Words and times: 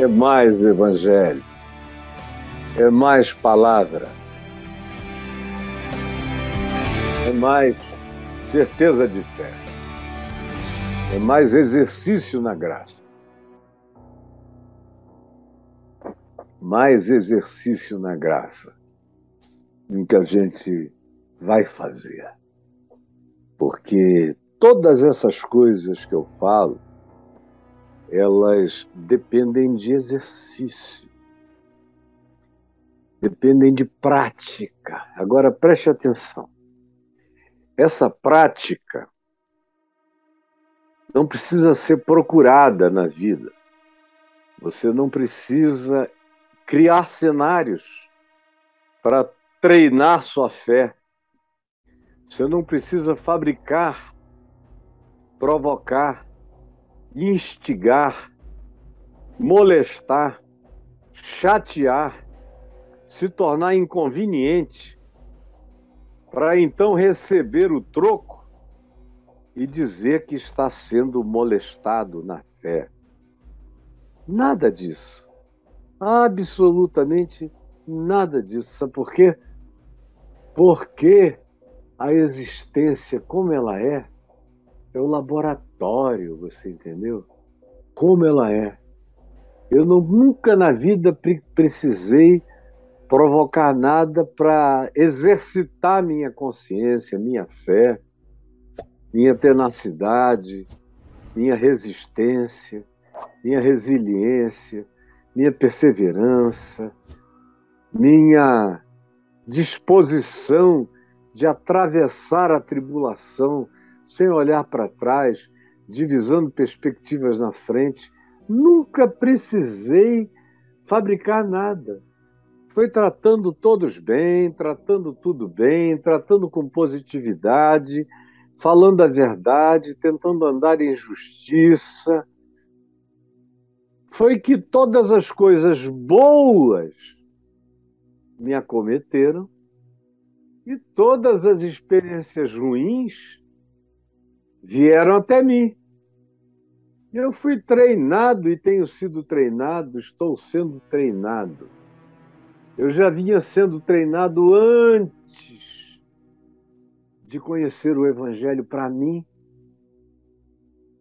é 0.00 0.06
mais 0.06 0.62
evangelho, 0.62 1.42
é 2.76 2.88
mais 2.88 3.32
palavra, 3.32 4.06
é 7.26 7.32
mais 7.32 7.98
certeza 8.52 9.08
de 9.08 9.20
fé, 9.36 9.52
é 11.16 11.18
mais 11.18 11.52
exercício 11.52 12.40
na 12.40 12.54
graça. 12.54 12.96
Mais 16.60 17.10
exercício 17.10 17.98
na 17.98 18.14
graça 18.14 18.72
em 19.90 20.06
que 20.06 20.14
a 20.14 20.22
gente 20.22 20.92
vai 21.40 21.64
fazer. 21.64 22.24
Porque 23.56 24.36
todas 24.60 25.02
essas 25.02 25.42
coisas 25.42 26.04
que 26.04 26.14
eu 26.14 26.24
falo, 26.38 26.78
elas 28.10 28.88
dependem 28.94 29.74
de 29.74 29.92
exercício, 29.92 31.08
dependem 33.20 33.72
de 33.72 33.84
prática. 33.84 35.06
Agora 35.16 35.50
preste 35.50 35.90
atenção. 35.90 36.48
Essa 37.76 38.10
prática 38.10 39.08
não 41.14 41.26
precisa 41.26 41.74
ser 41.74 42.04
procurada 42.04 42.90
na 42.90 43.06
vida. 43.06 43.52
Você 44.60 44.92
não 44.92 45.08
precisa 45.08 46.10
criar 46.66 47.04
cenários 47.04 48.08
para 49.02 49.30
treinar 49.60 50.22
sua 50.22 50.50
fé. 50.50 50.94
Você 52.28 52.46
não 52.46 52.62
precisa 52.62 53.16
fabricar, 53.16 54.14
provocar, 55.38 56.27
instigar, 57.14 58.30
molestar, 59.38 60.40
chatear, 61.12 62.26
se 63.06 63.28
tornar 63.28 63.74
inconveniente, 63.74 64.98
para 66.30 66.60
então 66.60 66.94
receber 66.94 67.72
o 67.72 67.80
troco 67.80 68.46
e 69.56 69.66
dizer 69.66 70.26
que 70.26 70.34
está 70.34 70.70
sendo 70.70 71.24
molestado 71.24 72.22
na 72.22 72.42
fé. 72.60 72.88
Nada 74.26 74.70
disso. 74.70 75.28
Absolutamente 75.98 77.50
nada 77.86 78.42
disso. 78.42 78.70
Sabe 78.70 78.92
por 78.92 79.10
quê? 79.10 79.34
Porque 80.54 81.38
a 81.98 82.12
existência 82.12 83.20
como 83.20 83.52
ela 83.52 83.80
é, 83.80 84.06
é 84.94 85.00
o 85.00 85.06
laboratório, 85.06 85.67
você 86.38 86.70
entendeu? 86.70 87.24
Como 87.94 88.26
ela 88.26 88.52
é. 88.52 88.76
Eu 89.70 89.84
não, 89.84 90.00
nunca 90.00 90.56
na 90.56 90.72
vida 90.72 91.12
pre 91.12 91.42
precisei 91.54 92.42
provocar 93.08 93.74
nada 93.74 94.24
para 94.24 94.90
exercitar 94.94 96.02
minha 96.02 96.30
consciência, 96.30 97.18
minha 97.18 97.46
fé, 97.46 97.98
minha 99.12 99.34
tenacidade, 99.34 100.66
minha 101.34 101.54
resistência, 101.54 102.84
minha 103.42 103.60
resiliência, 103.60 104.86
minha 105.34 105.52
perseverança, 105.52 106.92
minha 107.92 108.82
disposição 109.46 110.86
de 111.34 111.46
atravessar 111.46 112.50
a 112.50 112.60
tribulação 112.60 113.68
sem 114.04 114.28
olhar 114.28 114.64
para 114.64 114.88
trás, 114.88 115.48
divisando 115.88 116.50
perspectivas 116.50 117.40
na 117.40 117.52
frente. 117.52 118.12
Nunca 118.48 119.08
precisei 119.08 120.30
fabricar 120.84 121.46
nada. 121.48 122.02
Foi 122.68 122.90
tratando 122.90 123.52
todos 123.52 123.98
bem, 123.98 124.52
tratando 124.52 125.14
tudo 125.14 125.48
bem, 125.48 125.96
tratando 125.98 126.48
com 126.50 126.68
positividade, 126.68 128.06
falando 128.58 129.00
a 129.02 129.06
verdade, 129.06 129.94
tentando 129.94 130.44
andar 130.44 130.80
em 130.80 130.94
justiça. 130.94 132.26
Foi 134.10 134.38
que 134.38 134.58
todas 134.58 135.10
as 135.10 135.30
coisas 135.30 135.86
boas 135.86 136.94
me 138.38 138.54
acometeram 138.54 139.48
e 140.66 140.76
todas 140.76 141.46
as 141.46 141.62
experiências 141.62 142.54
ruins 142.54 143.42
vieram 144.62 145.16
até 145.16 145.42
mim. 145.42 145.77
Eu 147.12 147.32
fui 147.32 147.58
treinado 147.58 148.50
e 148.50 148.56
tenho 148.56 148.86
sido 148.86 149.22
treinado, 149.22 149.98
estou 149.98 150.36
sendo 150.36 150.78
treinado. 150.90 151.66
Eu 152.76 152.90
já 152.90 153.08
vinha 153.08 153.40
sendo 153.40 153.80
treinado 153.80 154.54
antes 154.54 155.98
de 157.26 157.40
conhecer 157.40 157.96
o 157.96 158.06
Evangelho 158.06 158.62
para 158.62 158.90
mim. 158.90 159.24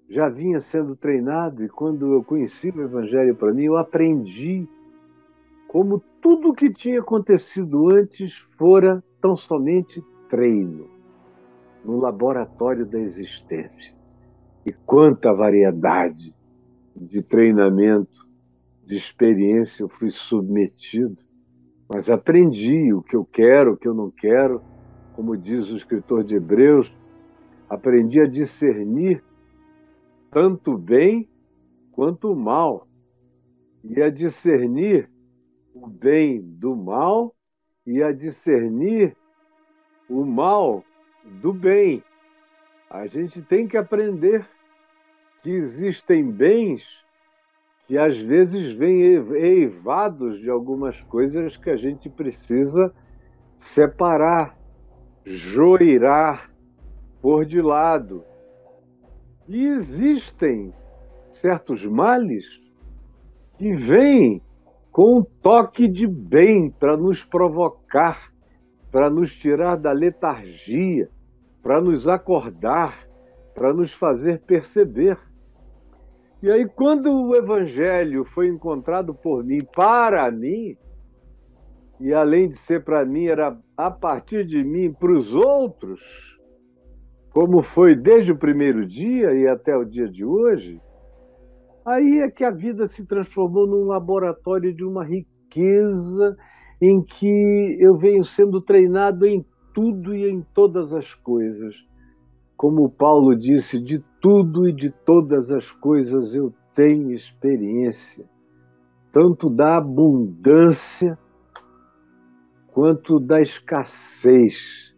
Já 0.07 0.29
vinha 0.29 0.61
sendo 0.61 0.95
treinado 0.95 1.61
e 1.65 1.67
quando 1.67 2.13
eu 2.13 2.23
conheci 2.23 2.69
o 2.69 2.81
Evangelho 2.81 3.35
para 3.35 3.53
mim, 3.53 3.65
eu 3.65 3.75
aprendi 3.75 4.65
como 5.67 6.01
tudo 6.21 6.49
o 6.49 6.53
que 6.53 6.69
tinha 6.71 7.01
acontecido 7.01 7.89
antes 7.93 8.37
fora 8.57 9.03
tão 9.19 9.35
somente 9.35 10.01
treino 10.29 10.89
no 11.83 11.99
laboratório 11.99 12.85
da 12.85 12.97
existência. 12.97 13.96
E 14.67 14.73
quanta 14.85 15.33
variedade 15.33 16.35
de 16.93 17.21
treinamento, 17.21 18.27
de 18.85 18.95
experiência 18.95 19.81
eu 19.81 19.87
fui 19.87 20.11
submetido, 20.11 21.23
mas 21.87 22.09
aprendi 22.09 22.91
o 22.93 23.01
que 23.01 23.15
eu 23.15 23.23
quero, 23.23 23.71
o 23.71 23.77
que 23.77 23.87
eu 23.87 23.93
não 23.93 24.11
quero, 24.11 24.61
como 25.13 25.37
diz 25.37 25.71
o 25.71 25.75
escritor 25.77 26.21
de 26.21 26.35
Hebreus, 26.35 26.93
aprendi 27.69 28.19
a 28.19 28.27
discernir 28.27 29.23
tanto 30.29 30.73
o 30.73 30.77
bem 30.77 31.29
quanto 31.93 32.33
o 32.33 32.35
mal, 32.35 32.85
e 33.85 34.01
a 34.01 34.09
discernir 34.09 35.09
o 35.73 35.87
bem 35.87 36.41
do 36.41 36.75
mal 36.75 37.33
e 37.85 38.03
a 38.03 38.11
discernir 38.11 39.15
o 40.09 40.25
mal 40.25 40.83
do 41.41 41.53
bem. 41.53 42.03
A 42.89 43.07
gente 43.07 43.41
tem 43.41 43.65
que 43.65 43.77
aprender 43.77 44.45
que 45.47 45.53
existem 45.53 46.29
bens 46.29 47.05
que 47.87 47.97
às 47.97 48.17
vezes 48.17 48.73
vêm 48.73 49.01
eivados 49.01 50.41
de 50.41 50.49
algumas 50.49 50.99
coisas 50.99 51.55
que 51.55 51.69
a 51.69 51.75
gente 51.77 52.09
precisa 52.09 52.93
separar, 53.57 54.57
joirar, 55.23 56.51
pôr 57.21 57.45
de 57.45 57.61
lado. 57.61 58.25
E 59.47 59.67
existem 59.67 60.73
certos 61.31 61.85
males 61.85 62.61
que 63.57 63.73
vêm 63.73 64.41
com 64.91 65.19
um 65.19 65.23
toque 65.23 65.87
de 65.87 66.05
bem 66.05 66.69
para 66.69 66.97
nos 66.97 67.23
provocar, 67.23 68.33
para 68.91 69.09
nos 69.09 69.33
tirar 69.33 69.77
da 69.77 69.93
letargia, 69.93 71.09
para 71.63 71.79
nos 71.79 72.05
acordar, 72.05 73.07
para 73.55 73.73
nos 73.73 73.93
fazer 73.93 74.41
perceber. 74.41 75.17
E 76.41 76.51
aí, 76.51 76.67
quando 76.67 77.11
o 77.11 77.35
Evangelho 77.35 78.23
foi 78.23 78.47
encontrado 78.47 79.13
por 79.13 79.43
mim, 79.43 79.59
para 79.75 80.29
mim, 80.31 80.77
e 81.99 82.13
além 82.13 82.47
de 82.47 82.55
ser 82.55 82.83
para 82.83 83.03
mim, 83.05 83.25
era 83.25 83.57
a 83.75 83.89
partir 83.89 84.45
de 84.45 84.63
mim 84.63 84.93
para 84.93 85.11
os 85.11 85.33
outros, 85.33 86.37
como 87.31 87.61
foi 87.61 87.95
desde 87.95 88.31
o 88.31 88.37
primeiro 88.37 88.85
dia 88.85 89.33
e 89.33 89.47
até 89.47 89.75
o 89.75 89.83
dia 89.83 90.07
de 90.07 90.23
hoje, 90.23 90.79
Aí 91.87 92.19
é 92.19 92.29
que 92.29 92.43
a 92.43 92.51
vida 92.51 92.85
se 92.85 93.05
transformou 93.05 93.65
num 93.65 93.85
laboratório 93.85 94.75
de 94.75 94.83
uma 94.83 95.05
riqueza 95.05 96.35
em 96.81 97.01
que 97.01 97.77
eu 97.79 97.95
venho 97.95 98.25
sendo 98.25 98.59
treinado 98.59 99.25
em 99.25 99.45
tudo 99.73 100.13
e 100.13 100.29
em 100.29 100.41
todas 100.53 100.93
as 100.93 101.13
coisas. 101.13 101.77
Como 102.57 102.89
Paulo 102.89 103.33
disse, 103.37 103.81
de 103.81 104.03
tudo 104.21 104.67
e 104.67 104.73
de 104.73 104.89
todas 104.89 105.51
as 105.51 105.71
coisas 105.71 106.33
eu 106.33 106.53
tenho 106.73 107.11
experiência, 107.11 108.25
tanto 109.11 109.49
da 109.49 109.77
abundância 109.77 111.17
quanto 112.67 113.19
da 113.19 113.41
escassez, 113.41 114.95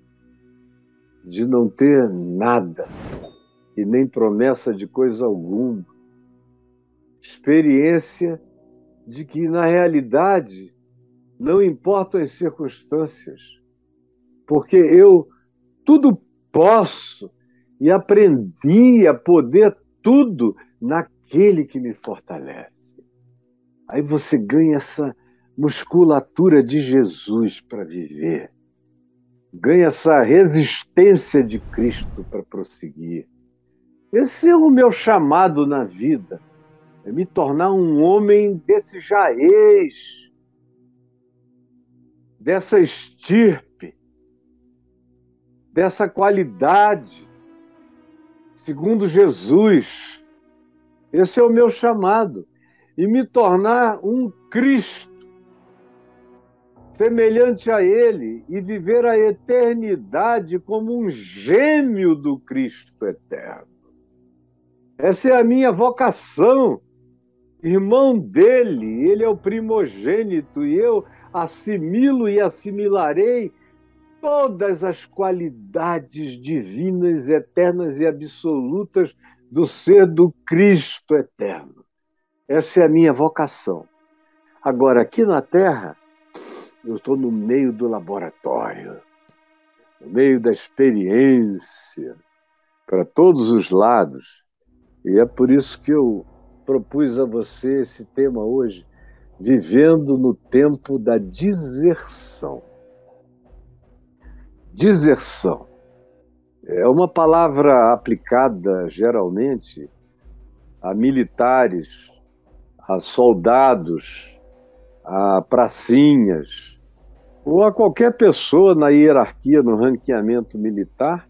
de 1.24 1.45
não 1.45 1.69
ter 1.69 2.10
nada 2.10 2.88
e 3.77 3.86
nem 3.86 4.06
promessa 4.06 4.74
de 4.74 4.88
coisa 4.88 5.25
alguma. 5.25 5.86
Experiência 7.21 8.42
de 9.07 9.24
que, 9.24 9.48
na 9.48 9.63
realidade, 9.63 10.74
não 11.39 11.62
importam 11.62 12.21
as 12.21 12.31
circunstâncias, 12.31 13.42
porque 14.45 14.75
eu 14.75 15.27
tudo 15.86 16.21
posso 16.51 17.31
e 17.80 17.90
aprendi 17.90 19.08
a 19.08 19.14
poder 19.14 19.76
tudo 20.02 20.56
naquele 20.81 21.66
que 21.66 21.80
me 21.80 21.94
fortalece. 21.94 23.04
Aí 23.88 24.02
você 24.02 24.38
ganha 24.38 24.78
essa 24.78 25.16
musculatura 25.58 26.64
de 26.64 26.80
Jesus 26.80 27.62
para 27.62 27.84
viver. 27.84 28.52
Ganha 29.54 29.88
essa 29.88 30.22
resistência 30.22 31.44
de 31.44 31.60
Cristo 31.60 32.24
para 32.30 32.44
prosseguir. 32.44 33.28
Esse 34.12 34.50
é 34.50 34.56
o 34.56 34.70
meu 34.70 34.92
chamado 34.92 35.66
na 35.66 35.84
vida. 35.84 36.40
É 37.04 37.12
me 37.12 37.26
tornar 37.26 37.72
um 37.72 38.02
homem 38.02 38.62
desse 38.66 39.00
jaez, 39.00 40.30
dessa 42.40 42.80
estirpe, 42.80 43.96
dessa 45.72 46.08
qualidade, 46.10 47.29
segundo 48.69 49.07
Jesus. 49.07 50.24
Esse 51.12 51.39
é 51.39 51.44
o 51.44 51.50
meu 51.50 51.71
chamado. 51.71 52.48
E 52.95 53.07
me 53.07 53.25
tornar 53.25 54.00
um 54.04 54.31
Cristo, 54.51 55.10
semelhante 56.94 57.71
a 57.71 57.81
Ele, 57.81 58.45
e 58.48 58.62
viver 58.62 59.07
a 59.07 59.18
eternidade 59.18 60.60
como 60.60 60.95
um 60.95 61.10
gêmeo 61.10 62.13
do 62.13 62.38
Cristo 62.38 63.07
eterno. 63.07 63.66
Essa 65.00 65.30
é 65.30 65.39
a 65.39 65.44
minha 65.44 65.71
vocação. 65.71 66.80
Irmão 67.63 68.19
dele, 68.19 69.10
ele 69.10 69.24
é 69.24 69.27
o 69.27 69.36
primogênito, 69.36 70.63
e 70.63 70.77
eu 70.77 71.06
assimilo 71.33 72.30
e 72.30 72.39
assimilarei 72.39 73.51
todas 74.21 74.83
as 74.83 75.06
qualidades 75.06 76.39
divinas, 76.42 77.30
eternas 77.30 78.00
e 78.00 78.06
absolutas 78.06 79.16
do 79.51 79.66
ser 79.66 80.06
do 80.06 80.31
Cristo 80.45 81.16
eterno. 81.16 81.83
Essa 82.48 82.81
é 82.81 82.86
a 82.86 82.89
minha 82.89 83.13
vocação. 83.13 83.88
Agora, 84.62 85.01
aqui 85.01 85.25
na 85.25 85.42
Terra, 85.42 85.95
eu 86.83 86.98
estou 86.98 87.16
no 87.16 87.31
meio 87.31 87.71
do 87.71 87.88
laboratório, 87.88 89.01
no 90.00 90.10
meio 90.10 90.39
da 90.39 90.51
experiência, 90.51 92.16
para 92.86 93.06
todos 93.06 93.51
os 93.51 93.69
lados. 93.69 94.44
E 95.06 95.19
é 95.19 95.25
por 95.25 95.50
isso 95.51 95.81
que 95.81 95.92
eu 95.92 96.25
propus 96.66 97.19
a 97.19 97.25
você 97.25 97.81
esse 97.81 98.06
tema 98.06 98.44
hoje, 98.44 98.86
vivendo 99.39 100.18
no 100.18 100.33
tempo 100.33 101.00
da 101.00 101.18
deserção. 101.18 102.69
Deserção. 104.80 105.68
É 106.66 106.88
uma 106.88 107.06
palavra 107.06 107.92
aplicada 107.92 108.88
geralmente 108.88 109.90
a 110.81 110.96
militares, 110.96 112.10
a 112.88 112.98
soldados, 113.02 114.40
a 115.04 115.42
pracinhas, 115.42 116.80
ou 117.44 117.62
a 117.66 117.74
qualquer 117.74 118.16
pessoa 118.16 118.74
na 118.74 118.88
hierarquia, 118.88 119.62
no 119.62 119.76
ranqueamento 119.76 120.58
militar, 120.58 121.28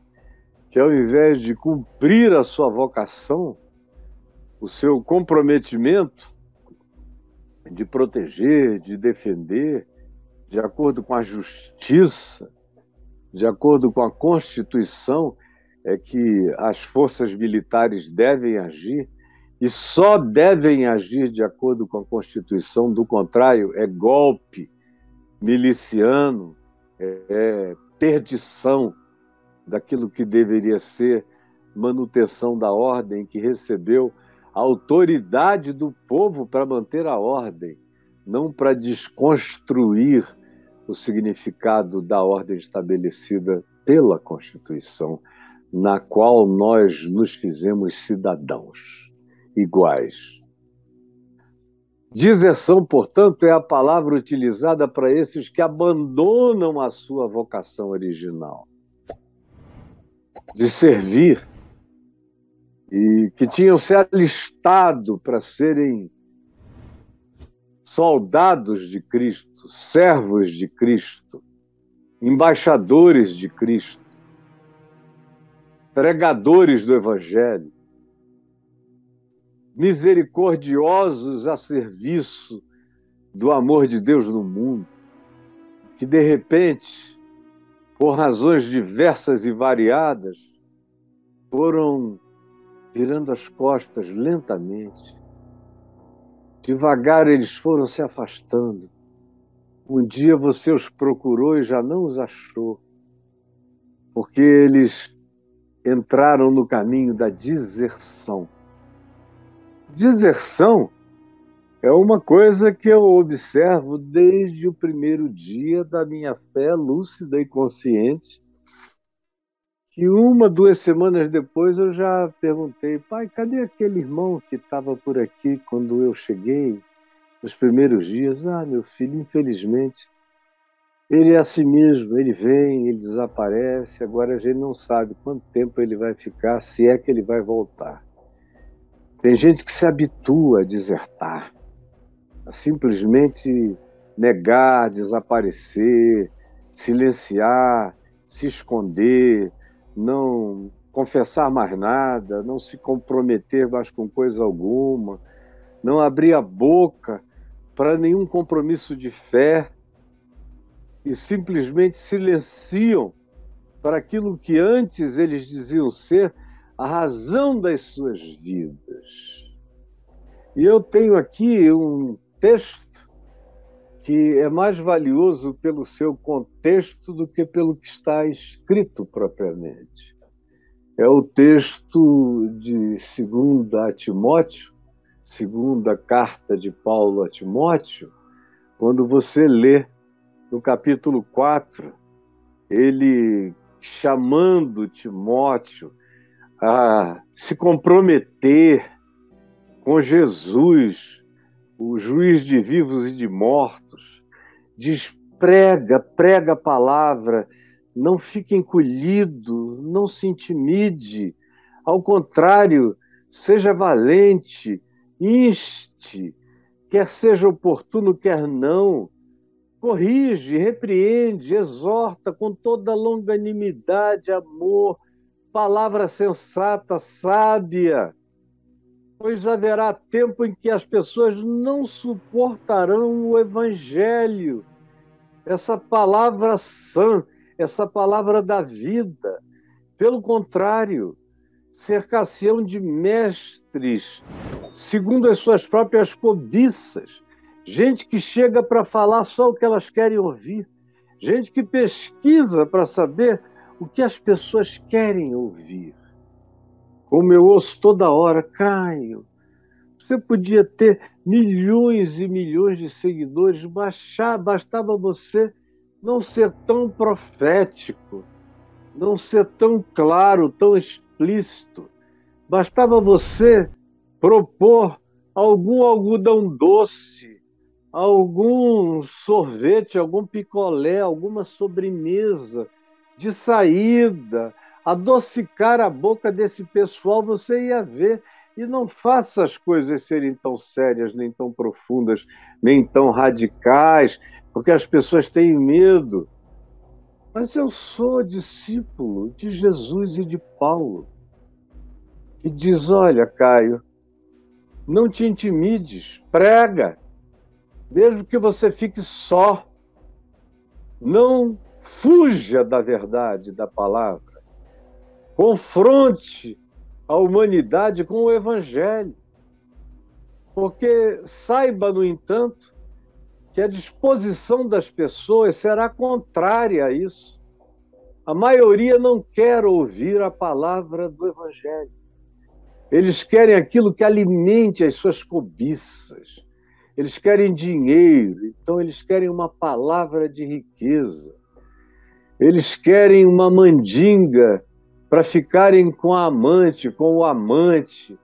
que 0.70 0.80
ao 0.80 0.94
invés 0.94 1.42
de 1.42 1.56
cumprir 1.56 2.32
a 2.34 2.44
sua 2.44 2.70
vocação, 2.70 3.58
o 4.62 4.68
seu 4.68 5.02
comprometimento 5.02 6.32
de 7.72 7.84
proteger, 7.84 8.80
de 8.80 8.96
defender, 8.96 9.88
de 10.48 10.60
acordo 10.60 11.02
com 11.02 11.16
a 11.16 11.24
justiça, 11.24 12.48
de 13.34 13.46
acordo 13.46 13.92
com 13.92 14.02
a 14.02 14.12
Constituição, 14.12 15.36
é 15.84 15.98
que 15.98 16.54
as 16.58 16.82
forças 16.82 17.34
militares 17.34 18.10
devem 18.10 18.58
agir 18.58 19.08
e 19.62 19.70
só 19.70 20.18
devem 20.18 20.86
agir 20.86 21.30
de 21.30 21.44
acordo 21.44 21.86
com 21.88 22.00
a 22.00 22.06
Constituição, 22.06 22.92
do 22.92 23.06
contrário, 23.06 23.74
é 23.76 23.86
golpe 23.86 24.70
miliciano, 25.42 26.56
é, 26.98 27.22
é 27.30 27.76
perdição 27.98 28.94
daquilo 29.68 30.10
que 30.10 30.26
deveria 30.26 30.80
ser 30.80 31.26
manutenção 31.76 32.58
da 32.58 32.72
ordem 32.72 33.26
que 33.26 33.40
recebeu 33.40 34.12
a 34.54 34.60
autoridade 34.60 35.72
do 35.72 35.94
povo 36.08 36.46
para 36.46 36.66
manter 36.66 37.06
a 37.06 37.18
ordem, 37.18 37.78
não 38.26 38.52
para 38.52 38.74
desconstruir 38.74 40.26
o 40.90 40.96
significado 40.96 42.02
da 42.02 42.24
ordem 42.24 42.58
estabelecida 42.58 43.64
pela 43.86 44.18
Constituição, 44.18 45.20
na 45.72 46.00
qual 46.00 46.48
nós 46.48 47.08
nos 47.08 47.36
fizemos 47.36 47.96
cidadãos 47.96 49.12
iguais. 49.56 50.16
Deserção, 52.12 52.84
portanto, 52.84 53.46
é 53.46 53.52
a 53.52 53.62
palavra 53.62 54.16
utilizada 54.16 54.88
para 54.88 55.12
esses 55.12 55.48
que 55.48 55.62
abandonam 55.62 56.82
a 56.82 56.90
sua 56.90 57.28
vocação 57.28 57.90
original 57.90 58.68
de 60.56 60.68
servir 60.68 61.48
e 62.92 63.32
que 63.36 63.46
tinham 63.46 63.78
se 63.78 63.94
alistado 63.94 65.20
para 65.20 65.40
serem 65.40 66.10
soldados 67.90 68.88
de 68.88 69.02
Cristo, 69.02 69.68
servos 69.68 70.52
de 70.52 70.68
Cristo, 70.68 71.42
embaixadores 72.22 73.36
de 73.36 73.50
Cristo, 73.50 74.06
pregadores 75.92 76.86
do 76.86 76.94
Evangelho, 76.94 77.72
misericordiosos 79.76 81.48
a 81.48 81.58
serviço 81.58 82.62
do 83.34 83.52
amor 83.52 83.88
de 83.88 84.00
Deus 84.00 84.30
no 84.30 84.44
mundo, 84.44 84.86
que 85.98 86.06
de 86.06 86.22
repente, 86.22 87.20
por 87.98 88.12
razões 88.12 88.66
diversas 88.66 89.48
e 89.48 89.52
variadas, 89.52 90.38
foram 91.50 92.20
virando 92.94 93.32
as 93.32 93.48
costas 93.48 94.12
lentamente 94.12 95.19
Devagar 96.62 97.28
eles 97.28 97.56
foram 97.56 97.86
se 97.86 98.02
afastando. 98.02 98.90
Um 99.88 100.06
dia 100.06 100.36
você 100.38 100.72
os 100.72 100.90
procurou 100.90 101.58
e 101.58 101.64
já 101.64 101.82
não 101.82 102.04
os 102.04 102.20
achou, 102.20 102.80
porque 104.14 104.42
eles 104.42 105.16
entraram 105.86 106.52
no 106.52 106.68
caminho 106.68 107.14
da 107.14 107.30
deserção. 107.30 108.48
Deserção 109.96 110.90
é 111.82 111.90
uma 111.92 112.20
coisa 112.20 112.72
que 112.72 112.90
eu 112.90 113.02
observo 113.02 113.98
desde 113.98 114.68
o 114.68 114.74
primeiro 114.74 115.28
dia 115.28 115.84
da 115.84 116.06
minha 116.06 116.36
fé 116.54 116.74
lúcida 116.76 117.40
e 117.40 117.48
consciente 117.48 118.42
e 120.00 120.08
uma, 120.08 120.50
duas 120.50 120.80
semanas 120.80 121.28
depois 121.28 121.78
eu 121.78 121.92
já 121.92 122.34
perguntei, 122.40 123.00
pai, 123.00 123.28
cadê 123.28 123.60
aquele 123.60 124.00
irmão 124.00 124.42
que 124.50 124.56
estava 124.56 124.96
por 124.96 125.20
aqui 125.20 125.58
quando 125.70 126.02
eu 126.02 126.14
cheguei, 126.14 126.80
nos 127.44 127.54
primeiros 127.54 128.08
dias? 128.08 128.46
Ah, 128.48 128.66
meu 128.66 128.82
filho, 128.82 129.20
infelizmente, 129.20 130.08
ele 131.10 131.34
é 131.34 131.38
assim 131.38 131.66
mesmo, 131.66 132.18
ele 132.18 132.32
vem, 132.32 132.88
ele 132.88 132.96
desaparece, 132.96 134.02
agora 134.02 134.36
a 134.36 134.38
gente 134.38 134.58
não 134.58 134.74
sabe 134.74 135.18
quanto 135.22 135.44
tempo 135.52 135.82
ele 135.82 135.98
vai 135.98 136.14
ficar, 136.14 136.62
se 136.62 136.88
é 136.88 136.98
que 136.98 137.12
ele 137.12 137.22
vai 137.22 137.42
voltar. 137.42 138.02
Tem 139.22 139.36
gente 139.36 139.66
que 139.66 139.72
se 139.72 139.86
habitua 139.86 140.62
a 140.62 140.66
desertar, 140.66 141.54
a 142.46 142.54
simplesmente 142.54 143.78
negar, 144.18 144.90
desaparecer, 144.90 146.32
silenciar, 146.72 147.94
se 148.26 148.46
esconder, 148.46 149.52
não 150.00 150.72
confessar 150.92 151.52
mais 151.52 151.78
nada, 151.78 152.42
não 152.42 152.58
se 152.58 152.78
comprometer 152.78 153.68
mais 153.68 153.92
com 153.92 154.10
coisa 154.10 154.44
alguma, 154.44 155.20
não 155.84 156.00
abrir 156.00 156.34
a 156.34 156.42
boca 156.42 157.22
para 157.76 157.98
nenhum 157.98 158.26
compromisso 158.26 158.96
de 158.96 159.12
fé 159.12 159.70
e 161.06 161.16
simplesmente 161.16 161.98
silenciam 161.98 163.14
para 163.82 163.98
aquilo 163.98 164.38
que 164.38 164.58
antes 164.58 165.18
eles 165.18 165.46
diziam 165.46 165.90
ser 165.90 166.34
a 166.78 166.88
razão 166.88 167.60
das 167.60 167.82
suas 167.82 168.22
vidas. 168.38 169.46
E 170.56 170.64
eu 170.64 170.82
tenho 170.82 171.16
aqui 171.16 171.72
um 171.72 172.18
texto 172.40 173.09
que 174.10 174.40
é 174.40 174.50
mais 174.50 174.80
valioso 174.80 175.54
pelo 175.54 175.86
seu 175.86 176.18
contexto 176.18 177.14
do 177.14 177.28
que 177.28 177.46
pelo 177.46 177.76
que 177.76 177.88
está 177.88 178.26
escrito 178.26 179.06
propriamente. 179.06 180.18
É 180.98 181.08
o 181.08 181.22
texto 181.22 182.50
de 182.58 182.98
2 182.98 183.96
Timóteo, 183.96 184.74
segunda 185.24 185.96
carta 185.96 186.58
de 186.58 186.72
Paulo 186.72 187.22
a 187.22 187.30
Timóteo, 187.30 188.12
quando 188.80 189.06
você 189.06 189.48
lê 189.48 189.86
no 190.52 190.60
capítulo 190.60 191.22
4, 191.32 191.94
ele 192.68 193.54
chamando 193.80 194.88
Timóteo 194.88 195.94
a 196.60 197.22
se 197.32 197.56
comprometer 197.56 198.92
com 199.82 200.02
Jesus 200.02 201.19
o 201.80 201.98
juiz 201.98 202.46
de 202.46 202.60
vivos 202.60 203.08
e 203.08 203.16
de 203.16 203.26
mortos, 203.26 204.22
diz: 204.78 205.16
prega, 205.40 205.98
prega 205.98 206.52
a 206.52 206.58
palavra, 206.58 207.48
não 207.96 208.18
fique 208.18 208.54
encolhido, 208.54 209.82
não 209.82 210.06
se 210.06 210.28
intimide, 210.28 211.34
ao 211.86 212.04
contrário, 212.04 212.98
seja 213.32 213.74
valente, 213.74 214.84
inste, 215.20 216.36
quer 216.90 217.08
seja 217.08 217.48
oportuno, 217.48 218.14
quer 218.14 218.46
não, 218.46 219.10
corrige, 219.80 220.58
repreende, 220.58 221.56
exorta 221.56 222.34
com 222.34 222.54
toda 222.54 222.94
longanimidade, 222.94 224.34
amor, 224.34 225.00
palavra 225.54 226.10
sensata, 226.10 227.00
sábia, 227.00 228.14
pois 229.20 229.46
haverá 229.46 229.94
tempo 229.94 230.46
em 230.46 230.56
que 230.56 230.70
as 230.70 230.86
pessoas 230.86 231.44
não 231.44 231.86
suportarão 231.86 233.28
o 233.28 233.38
evangelho, 233.38 234.66
essa 235.46 235.78
palavra 235.78 236.58
sã, 236.58 237.24
essa 237.58 237.86
palavra 237.86 238.42
da 238.42 238.62
vida. 238.62 239.44
Pelo 239.98 240.22
contrário, 240.22 241.18
cercação 241.74 242.64
de 242.64 242.80
mestres, 242.80 244.24
segundo 244.74 245.28
as 245.30 245.40
suas 245.40 245.68
próprias 245.68 246.16
cobiças, 246.16 247.22
gente 247.66 248.08
que 248.08 248.22
chega 248.22 248.64
para 248.64 248.86
falar 248.86 249.26
só 249.26 249.50
o 249.50 249.54
que 249.54 249.66
elas 249.66 249.90
querem 249.90 250.18
ouvir, 250.18 250.66
gente 251.20 251.52
que 251.52 251.62
pesquisa 251.62 252.66
para 252.66 252.86
saber 252.86 253.42
o 253.82 253.86
que 253.86 254.02
as 254.02 254.18
pessoas 254.18 254.78
querem 254.90 255.36
ouvir. 255.36 255.94
Como 257.10 257.34
eu 257.34 257.46
ouço 257.46 257.80
toda 257.82 258.12
hora, 258.12 258.44
Caio, 258.44 259.26
você 259.98 260.18
podia 260.18 260.64
ter 260.64 261.00
milhões 261.26 262.20
e 262.20 262.28
milhões 262.28 262.78
de 262.78 262.90
seguidores, 262.90 263.66
baixar, 263.66 264.38
bastava 264.38 264.96
você 264.96 265.54
não 266.02 266.22
ser 266.22 266.52
tão 266.66 266.90
profético, 266.90 268.24
não 268.96 269.18
ser 269.18 269.46
tão 269.46 269.84
claro, 269.94 270.50
tão 270.50 270.76
explícito. 270.78 271.90
Bastava 272.48 273.00
você 273.00 273.70
propor 274.20 275.00
algum 275.34 275.84
algodão 275.84 276.48
doce, 276.48 277.40
algum 277.92 279.02
sorvete, 279.04 279.98
algum 279.98 280.26
picolé, 280.26 281.02
alguma 281.02 281.44
sobremesa 281.44 282.68
de 283.18 283.32
saída, 283.32 284.54
adocicar 284.84 285.80
a 285.80 285.90
boca 285.90 286.32
desse 286.32 286.64
pessoal, 286.64 287.24
você 287.24 287.68
ia 287.68 287.84
ver. 287.84 288.22
E 288.58 288.66
não 288.66 288.88
faça 288.88 289.44
as 289.44 289.58
coisas 289.58 290.04
serem 290.04 290.36
tão 290.36 290.58
sérias, 290.58 291.14
nem 291.14 291.32
tão 291.32 291.52
profundas, 291.52 292.26
nem 292.62 292.86
tão 292.86 293.10
radicais, 293.10 294.20
porque 294.54 294.72
as 294.72 294.86
pessoas 294.86 295.30
têm 295.30 295.58
medo. 295.58 296.28
Mas 297.34 297.56
eu 297.56 297.70
sou 297.72 298.22
discípulo 298.22 299.30
de 299.32 299.50
Jesus 299.50 300.18
e 300.18 300.26
de 300.26 300.38
Paulo. 300.60 301.08
E 302.44 302.50
diz: 302.50 302.90
Olha, 302.90 303.26
Caio, 303.26 303.82
não 304.88 305.08
te 305.08 305.26
intimides, 305.26 306.24
prega, 306.32 306.98
mesmo 307.92 308.26
que 308.26 308.38
você 308.38 308.72
fique 308.72 309.02
só. 309.02 309.66
Não 311.00 311.58
fuja 311.80 312.64
da 312.64 312.82
verdade 312.82 313.52
da 313.52 313.68
palavra. 313.68 314.29
Confronte 315.40 316.60
a 317.08 317.16
humanidade 317.16 318.04
com 318.04 318.24
o 318.24 318.30
evangelho. 318.30 319.16
Porque 320.54 321.22
saiba, 321.24 321.94
no 321.94 322.04
entanto, 322.04 322.76
que 323.54 323.62
a 323.62 323.68
disposição 323.68 324.68
das 324.68 324.92
pessoas 324.92 325.56
será 325.56 325.88
contrária 325.88 326.84
a 326.84 326.92
isso. 326.92 327.42
A 328.26 328.34
maioria 328.34 329.00
não 329.00 329.24
quer 329.24 329.64
ouvir 329.64 330.22
a 330.22 330.30
palavra 330.30 331.08
do 331.08 331.26
evangelho. 331.26 331.92
Eles 332.92 333.24
querem 333.24 333.56
aquilo 333.56 333.94
que 333.94 334.04
alimente 334.04 334.84
as 334.84 334.96
suas 334.96 335.24
cobiças. 335.24 336.46
Eles 336.98 337.18
querem 337.18 337.54
dinheiro, 337.54 338.46
então 338.46 338.82
eles 338.82 339.02
querem 339.02 339.30
uma 339.30 339.48
palavra 339.48 340.28
de 340.28 340.44
riqueza. 340.44 341.34
Eles 342.38 342.76
querem 342.76 343.26
uma 343.26 343.50
mandinga 343.50 344.66
para 345.10 345.24
ficarem 345.24 345.92
com 345.92 346.14
a 346.14 346.26
amante, 346.26 346.92
com 346.92 347.16
o 347.16 347.26
amante, 347.26 348.18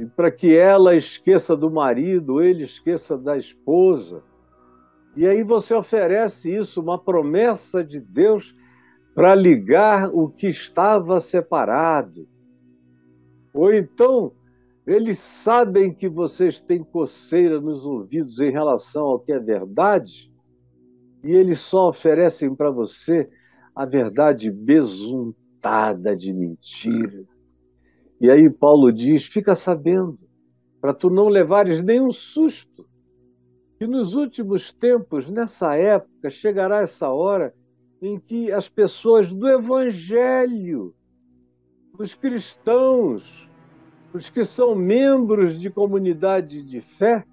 e 0.00 0.06
para 0.06 0.30
que 0.30 0.56
ela 0.56 0.96
esqueça 0.96 1.54
do 1.54 1.70
marido, 1.70 2.40
ele 2.40 2.64
esqueça 2.64 3.18
da 3.18 3.36
esposa. 3.36 4.22
E 5.14 5.26
aí 5.26 5.42
você 5.42 5.74
oferece 5.74 6.54
isso, 6.54 6.80
uma 6.80 6.98
promessa 6.98 7.84
de 7.84 8.00
Deus 8.00 8.54
para 9.14 9.34
ligar 9.34 10.10
o 10.12 10.28
que 10.28 10.48
estava 10.48 11.20
separado. 11.20 12.26
Ou 13.52 13.72
então, 13.72 14.32
eles 14.86 15.18
sabem 15.18 15.92
que 15.92 16.08
vocês 16.08 16.60
têm 16.60 16.82
coceira 16.82 17.60
nos 17.60 17.84
ouvidos 17.84 18.40
em 18.40 18.50
relação 18.50 19.04
ao 19.04 19.18
que 19.18 19.32
é 19.32 19.38
verdade, 19.38 20.32
e 21.24 21.32
eles 21.32 21.60
só 21.60 21.88
oferecem 21.88 22.54
para 22.54 22.70
você 22.70 23.28
a 23.74 23.84
verdade 23.84 24.50
besuntada 24.50 25.45
de 26.16 26.32
mentira. 26.32 27.24
E 28.20 28.30
aí 28.30 28.48
Paulo 28.50 28.92
diz: 28.92 29.26
fica 29.26 29.54
sabendo, 29.54 30.18
para 30.80 30.94
tu 30.94 31.10
não 31.10 31.28
levares 31.28 31.82
nenhum 31.82 32.10
susto, 32.10 32.86
que 33.78 33.86
nos 33.86 34.14
últimos 34.14 34.72
tempos, 34.72 35.28
nessa 35.28 35.74
época, 35.76 36.30
chegará 36.30 36.80
essa 36.80 37.10
hora 37.10 37.54
em 38.00 38.18
que 38.18 38.52
as 38.52 38.68
pessoas 38.68 39.32
do 39.32 39.48
Evangelho, 39.48 40.94
os 41.98 42.14
cristãos, 42.14 43.50
os 44.12 44.30
que 44.30 44.44
são 44.44 44.74
membros 44.74 45.58
de 45.58 45.70
comunidade 45.70 46.62
de 46.62 46.80
fé, 46.80 47.24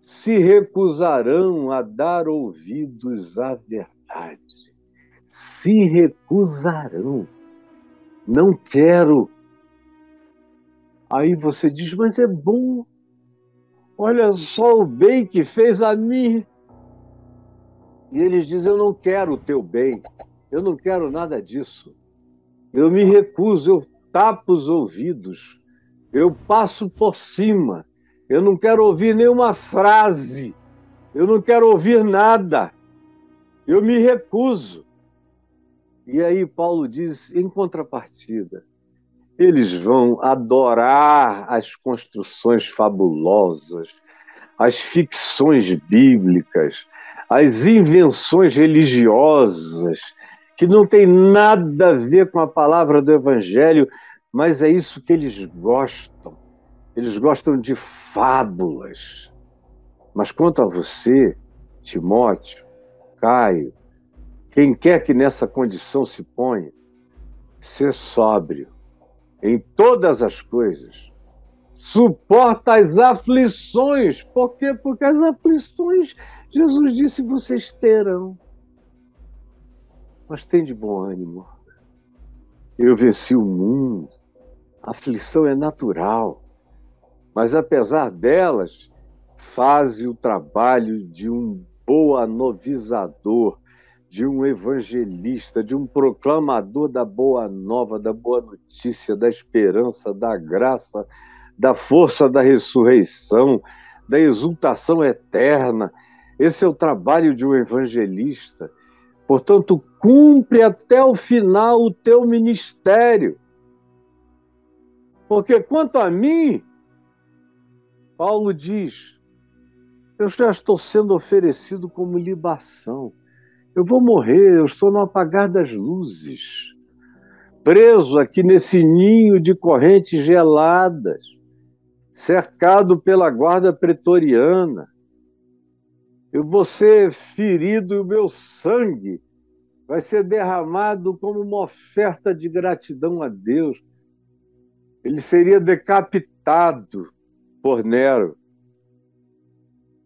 se 0.00 0.36
recusarão 0.36 1.70
a 1.70 1.80
dar 1.80 2.28
ouvidos 2.28 3.38
à 3.38 3.54
verdade 3.54 4.72
se 5.32 5.84
recusarão. 5.88 7.26
Não 8.26 8.54
quero. 8.54 9.30
Aí 11.10 11.34
você 11.34 11.70
diz, 11.70 11.94
mas 11.94 12.18
é 12.18 12.26
bom. 12.26 12.86
Olha 13.96 14.32
só 14.32 14.78
o 14.78 14.86
bem 14.86 15.26
que 15.26 15.44
fez 15.44 15.82
a 15.82 15.94
mim. 15.94 16.44
E 18.10 18.20
eles 18.20 18.46
dizem: 18.46 18.70
Eu 18.72 18.78
não 18.78 18.92
quero 18.92 19.34
o 19.34 19.38
teu 19.38 19.62
bem. 19.62 20.02
Eu 20.50 20.62
não 20.62 20.76
quero 20.76 21.10
nada 21.10 21.40
disso. 21.40 21.94
Eu 22.72 22.90
me 22.90 23.04
recuso, 23.04 23.70
eu 23.70 23.86
tapo 24.12 24.52
os 24.52 24.68
ouvidos. 24.68 25.60
Eu 26.12 26.34
passo 26.34 26.90
por 26.90 27.16
cima. 27.16 27.86
Eu 28.28 28.42
não 28.42 28.56
quero 28.56 28.84
ouvir 28.84 29.14
nenhuma 29.14 29.54
frase. 29.54 30.54
Eu 31.14 31.26
não 31.26 31.40
quero 31.40 31.68
ouvir 31.68 32.04
nada. 32.04 32.72
Eu 33.66 33.82
me 33.82 33.98
recuso. 33.98 34.84
E 36.06 36.22
aí 36.22 36.44
Paulo 36.44 36.88
diz, 36.88 37.30
em 37.34 37.48
contrapartida, 37.48 38.64
eles 39.38 39.72
vão 39.72 40.22
adorar 40.22 41.46
as 41.48 41.76
construções 41.76 42.66
fabulosas, 42.66 43.94
as 44.58 44.80
ficções 44.80 45.74
bíblicas, 45.74 46.86
as 47.28 47.64
invenções 47.64 48.56
religiosas, 48.56 50.14
que 50.56 50.66
não 50.66 50.86
tem 50.86 51.06
nada 51.06 51.90
a 51.90 51.94
ver 51.94 52.30
com 52.30 52.40
a 52.40 52.46
palavra 52.46 53.00
do 53.00 53.12
Evangelho, 53.12 53.88
mas 54.30 54.62
é 54.62 54.68
isso 54.68 55.00
que 55.00 55.12
eles 55.12 55.44
gostam. 55.44 56.36
Eles 56.94 57.16
gostam 57.16 57.58
de 57.58 57.74
fábulas. 57.74 59.32
Mas 60.14 60.30
quanto 60.30 60.62
a 60.62 60.66
você, 60.66 61.36
Timóteo, 61.80 62.66
Caio, 63.18 63.72
quem 64.52 64.74
quer 64.74 65.02
que 65.02 65.14
nessa 65.14 65.48
condição 65.48 66.04
se 66.04 66.22
ponha, 66.22 66.70
ser 67.58 67.92
sóbrio 67.94 68.68
em 69.42 69.58
todas 69.58 70.22
as 70.22 70.42
coisas, 70.42 71.10
suporta 71.74 72.76
as 72.76 72.98
aflições. 72.98 74.22
Por 74.22 74.50
quê? 74.56 74.74
Porque 74.74 75.04
as 75.04 75.18
aflições, 75.22 76.14
Jesus 76.50 76.94
disse, 76.94 77.22
vocês 77.22 77.72
terão. 77.72 78.38
Mas 80.28 80.44
tem 80.44 80.62
de 80.62 80.74
bom 80.74 81.00
ânimo. 81.00 81.46
Eu 82.78 82.94
venci 82.94 83.34
o 83.34 83.42
mundo. 83.42 84.10
A 84.82 84.90
aflição 84.90 85.46
é 85.46 85.54
natural. 85.54 86.42
Mas 87.34 87.54
apesar 87.54 88.10
delas, 88.10 88.90
faze 89.34 90.06
o 90.06 90.14
trabalho 90.14 91.02
de 91.02 91.30
um 91.30 91.64
boa 91.86 92.26
novizador 92.26 93.61
de 94.12 94.26
um 94.26 94.44
evangelista, 94.44 95.64
de 95.64 95.74
um 95.74 95.86
proclamador 95.86 96.86
da 96.86 97.02
boa 97.02 97.48
nova, 97.48 97.98
da 97.98 98.12
boa 98.12 98.42
notícia, 98.42 99.16
da 99.16 99.26
esperança, 99.26 100.12
da 100.12 100.36
graça, 100.36 101.06
da 101.58 101.74
força 101.74 102.28
da 102.28 102.42
ressurreição, 102.42 103.62
da 104.06 104.20
exultação 104.20 105.02
eterna. 105.02 105.90
Esse 106.38 106.62
é 106.62 106.68
o 106.68 106.74
trabalho 106.74 107.34
de 107.34 107.46
um 107.46 107.54
evangelista. 107.54 108.70
Portanto, 109.26 109.82
cumpre 109.98 110.62
até 110.62 111.02
o 111.02 111.14
final 111.14 111.80
o 111.80 111.90
teu 111.90 112.26
ministério. 112.26 113.40
Porque 115.26 115.58
quanto 115.62 115.96
a 115.96 116.10
mim, 116.10 116.62
Paulo 118.18 118.52
diz: 118.52 119.18
eu 120.18 120.28
já 120.28 120.50
estou 120.50 120.76
sendo 120.76 121.14
oferecido 121.14 121.88
como 121.88 122.18
libação. 122.18 123.10
Eu 123.74 123.84
vou 123.84 124.00
morrer, 124.00 124.58
eu 124.58 124.66
estou 124.66 124.90
no 124.90 125.00
apagar 125.00 125.48
das 125.50 125.72
luzes, 125.72 126.74
preso 127.64 128.18
aqui 128.18 128.42
nesse 128.42 128.84
ninho 128.84 129.40
de 129.40 129.54
correntes 129.54 130.22
geladas, 130.24 131.24
cercado 132.12 133.00
pela 133.00 133.30
guarda 133.30 133.72
pretoriana. 133.72 134.86
Eu 136.30 136.44
vou 136.44 136.64
ser 136.64 137.10
ferido 137.12 137.94
e 137.94 137.98
o 137.98 138.04
meu 138.04 138.28
sangue 138.28 139.22
vai 139.88 140.00
ser 140.00 140.22
derramado 140.22 141.16
como 141.16 141.40
uma 141.40 141.62
oferta 141.62 142.34
de 142.34 142.48
gratidão 142.50 143.22
a 143.22 143.28
Deus. 143.28 143.82
Ele 145.02 145.20
seria 145.20 145.58
decapitado 145.58 147.10
por 147.62 147.82
Nero. 147.84 148.36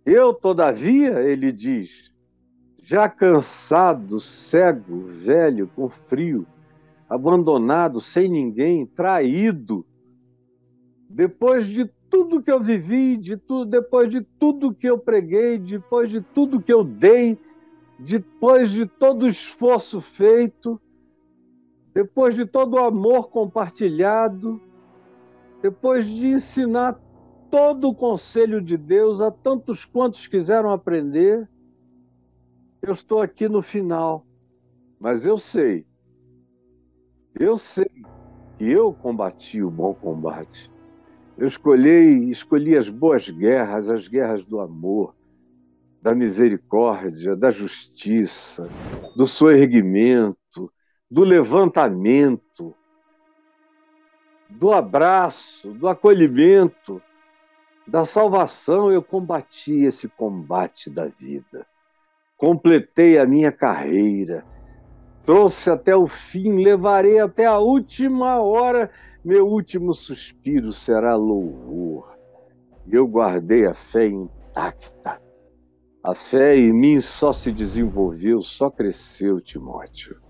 Eu, 0.04 0.32
todavia, 0.32 1.20
ele 1.20 1.50
diz, 1.50 2.12
já 2.86 3.08
cansado, 3.08 4.20
cego, 4.20 5.06
velho, 5.08 5.68
com 5.74 5.88
frio, 5.88 6.46
abandonado, 7.08 8.00
sem 8.00 8.28
ninguém, 8.28 8.86
traído, 8.86 9.84
depois 11.10 11.66
de 11.66 11.86
tudo 12.08 12.40
que 12.40 12.50
eu 12.50 12.60
vivi, 12.60 13.16
de 13.16 13.36
tudo, 13.36 13.68
depois 13.68 14.08
de 14.08 14.20
tudo 14.20 14.72
que 14.72 14.88
eu 14.88 14.96
preguei, 14.96 15.58
depois 15.58 16.10
de 16.10 16.20
tudo 16.20 16.62
que 16.62 16.72
eu 16.72 16.84
dei, 16.84 17.36
depois 17.98 18.70
de 18.70 18.86
todo 18.86 19.24
o 19.24 19.26
esforço 19.26 20.00
feito, 20.00 20.80
depois 21.92 22.36
de 22.36 22.46
todo 22.46 22.74
o 22.74 22.84
amor 22.84 23.30
compartilhado, 23.30 24.60
depois 25.60 26.06
de 26.06 26.28
ensinar 26.28 27.00
todo 27.50 27.88
o 27.88 27.94
conselho 27.94 28.62
de 28.62 28.76
Deus 28.76 29.20
a 29.20 29.32
tantos 29.32 29.84
quantos 29.84 30.28
quiseram 30.28 30.70
aprender, 30.70 31.48
eu 32.86 32.92
estou 32.92 33.20
aqui 33.20 33.48
no 33.48 33.62
final. 33.62 34.24
Mas 34.98 35.26
eu 35.26 35.36
sei, 35.38 35.86
eu 37.38 37.58
sei 37.58 37.90
que 38.56 38.70
eu 38.70 38.92
combati 38.94 39.62
o 39.62 39.70
bom 39.70 39.92
combate. 39.92 40.70
Eu 41.36 41.46
escolhi, 41.46 42.30
escolhi 42.30 42.76
as 42.76 42.88
boas 42.88 43.28
guerras, 43.28 43.90
as 43.90 44.08
guerras 44.08 44.46
do 44.46 44.58
amor, 44.58 45.14
da 46.00 46.14
misericórdia, 46.14 47.36
da 47.36 47.50
justiça, 47.50 48.62
do 49.14 49.26
soerguimento, 49.26 50.72
do 51.10 51.24
levantamento, 51.24 52.74
do 54.48 54.72
abraço, 54.72 55.72
do 55.74 55.88
acolhimento, 55.88 57.02
da 57.86 58.06
salvação. 58.06 58.90
Eu 58.90 59.02
combati 59.02 59.84
esse 59.84 60.08
combate 60.08 60.88
da 60.88 61.06
vida. 61.06 61.66
Completei 62.36 63.18
a 63.18 63.26
minha 63.26 63.50
carreira. 63.50 64.44
Trouxe 65.24 65.70
até 65.70 65.96
o 65.96 66.06
fim, 66.06 66.62
levarei 66.62 67.18
até 67.18 67.46
a 67.46 67.58
última 67.58 68.40
hora 68.40 68.90
meu 69.26 69.44
último 69.48 69.92
suspiro 69.92 70.72
será 70.72 71.16
louvor. 71.16 72.16
Eu 72.88 73.08
guardei 73.08 73.66
a 73.66 73.74
fé 73.74 74.06
intacta. 74.06 75.20
A 76.00 76.14
fé 76.14 76.54
em 76.54 76.72
mim 76.72 77.00
só 77.00 77.32
se 77.32 77.50
desenvolveu, 77.50 78.40
só 78.40 78.70
cresceu, 78.70 79.40
Timóteo. 79.40 80.20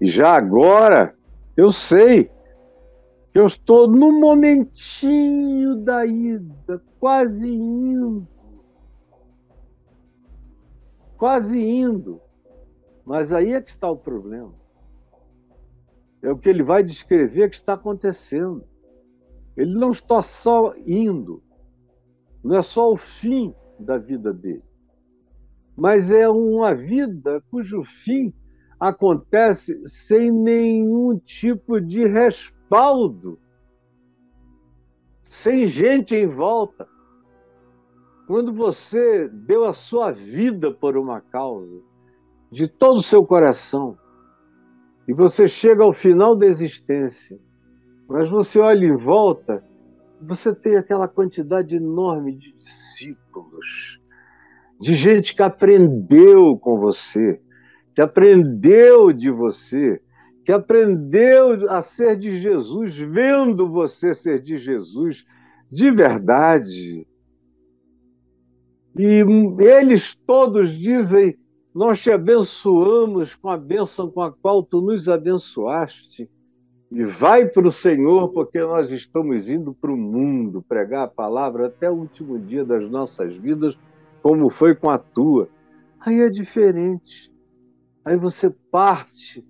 E 0.00 0.08
já 0.08 0.34
agora, 0.34 1.14
eu 1.56 1.70
sei 1.70 2.28
que 3.32 3.38
eu 3.38 3.46
estou 3.46 3.88
no 3.88 4.18
momentinho 4.18 5.76
da 5.76 6.04
ida, 6.04 6.82
quase 6.98 7.48
indo. 7.48 8.26
Quase 11.22 11.56
indo. 11.56 12.20
Mas 13.04 13.32
aí 13.32 13.52
é 13.52 13.62
que 13.62 13.70
está 13.70 13.88
o 13.88 13.96
problema. 13.96 14.52
É 16.20 16.32
o 16.32 16.36
que 16.36 16.48
ele 16.48 16.64
vai 16.64 16.82
descrever 16.82 17.48
que 17.48 17.54
está 17.54 17.74
acontecendo. 17.74 18.64
Ele 19.56 19.72
não 19.72 19.92
está 19.92 20.20
só 20.24 20.74
indo, 20.84 21.40
não 22.42 22.56
é 22.56 22.62
só 22.62 22.92
o 22.92 22.96
fim 22.96 23.54
da 23.78 23.98
vida 23.98 24.32
dele, 24.32 24.64
mas 25.76 26.10
é 26.10 26.28
uma 26.28 26.74
vida 26.74 27.40
cujo 27.52 27.84
fim 27.84 28.34
acontece 28.80 29.80
sem 29.86 30.32
nenhum 30.32 31.16
tipo 31.20 31.80
de 31.80 32.04
respaldo, 32.04 33.38
sem 35.30 35.68
gente 35.68 36.16
em 36.16 36.26
volta. 36.26 36.91
Quando 38.32 38.50
você 38.50 39.28
deu 39.28 39.66
a 39.66 39.74
sua 39.74 40.10
vida 40.10 40.72
por 40.72 40.96
uma 40.96 41.20
causa, 41.20 41.82
de 42.50 42.66
todo 42.66 42.96
o 42.96 43.02
seu 43.02 43.26
coração, 43.26 43.94
e 45.06 45.12
você 45.12 45.46
chega 45.46 45.84
ao 45.84 45.92
final 45.92 46.34
da 46.34 46.46
existência, 46.46 47.38
mas 48.08 48.30
você 48.30 48.58
olha 48.58 48.86
em 48.86 48.96
volta, 48.96 49.62
você 50.18 50.54
tem 50.54 50.78
aquela 50.78 51.06
quantidade 51.06 51.76
enorme 51.76 52.34
de 52.34 52.54
discípulos, 52.54 54.00
de 54.80 54.94
gente 54.94 55.36
que 55.36 55.42
aprendeu 55.42 56.56
com 56.56 56.80
você, 56.80 57.38
que 57.94 58.00
aprendeu 58.00 59.12
de 59.12 59.30
você, 59.30 60.00
que 60.42 60.52
aprendeu 60.52 61.68
a 61.68 61.82
ser 61.82 62.16
de 62.16 62.30
Jesus, 62.30 62.96
vendo 62.96 63.70
você 63.70 64.14
ser 64.14 64.40
de 64.40 64.56
Jesus 64.56 65.22
de 65.70 65.90
verdade. 65.90 67.06
E 68.96 69.24
eles 69.60 70.14
todos 70.26 70.76
dizem: 70.76 71.36
nós 71.74 72.02
te 72.02 72.10
abençoamos 72.10 73.34
com 73.34 73.48
a 73.48 73.56
bênção 73.56 74.10
com 74.10 74.20
a 74.20 74.30
qual 74.30 74.62
tu 74.62 74.80
nos 74.80 75.08
abençoaste. 75.08 76.28
E 76.90 77.02
vai 77.04 77.46
para 77.46 77.66
o 77.66 77.72
Senhor, 77.72 78.28
porque 78.28 78.60
nós 78.60 78.90
estamos 78.90 79.48
indo 79.48 79.72
para 79.72 79.90
o 79.90 79.96
mundo 79.96 80.62
pregar 80.68 81.04
a 81.04 81.08
palavra 81.08 81.68
até 81.68 81.90
o 81.90 81.94
último 81.94 82.38
dia 82.38 82.66
das 82.66 82.84
nossas 82.84 83.34
vidas, 83.34 83.78
como 84.22 84.50
foi 84.50 84.74
com 84.74 84.90
a 84.90 84.98
tua. 84.98 85.48
Aí 85.98 86.20
é 86.20 86.28
diferente. 86.28 87.32
Aí 88.04 88.16
você 88.16 88.50
parte 88.70 89.42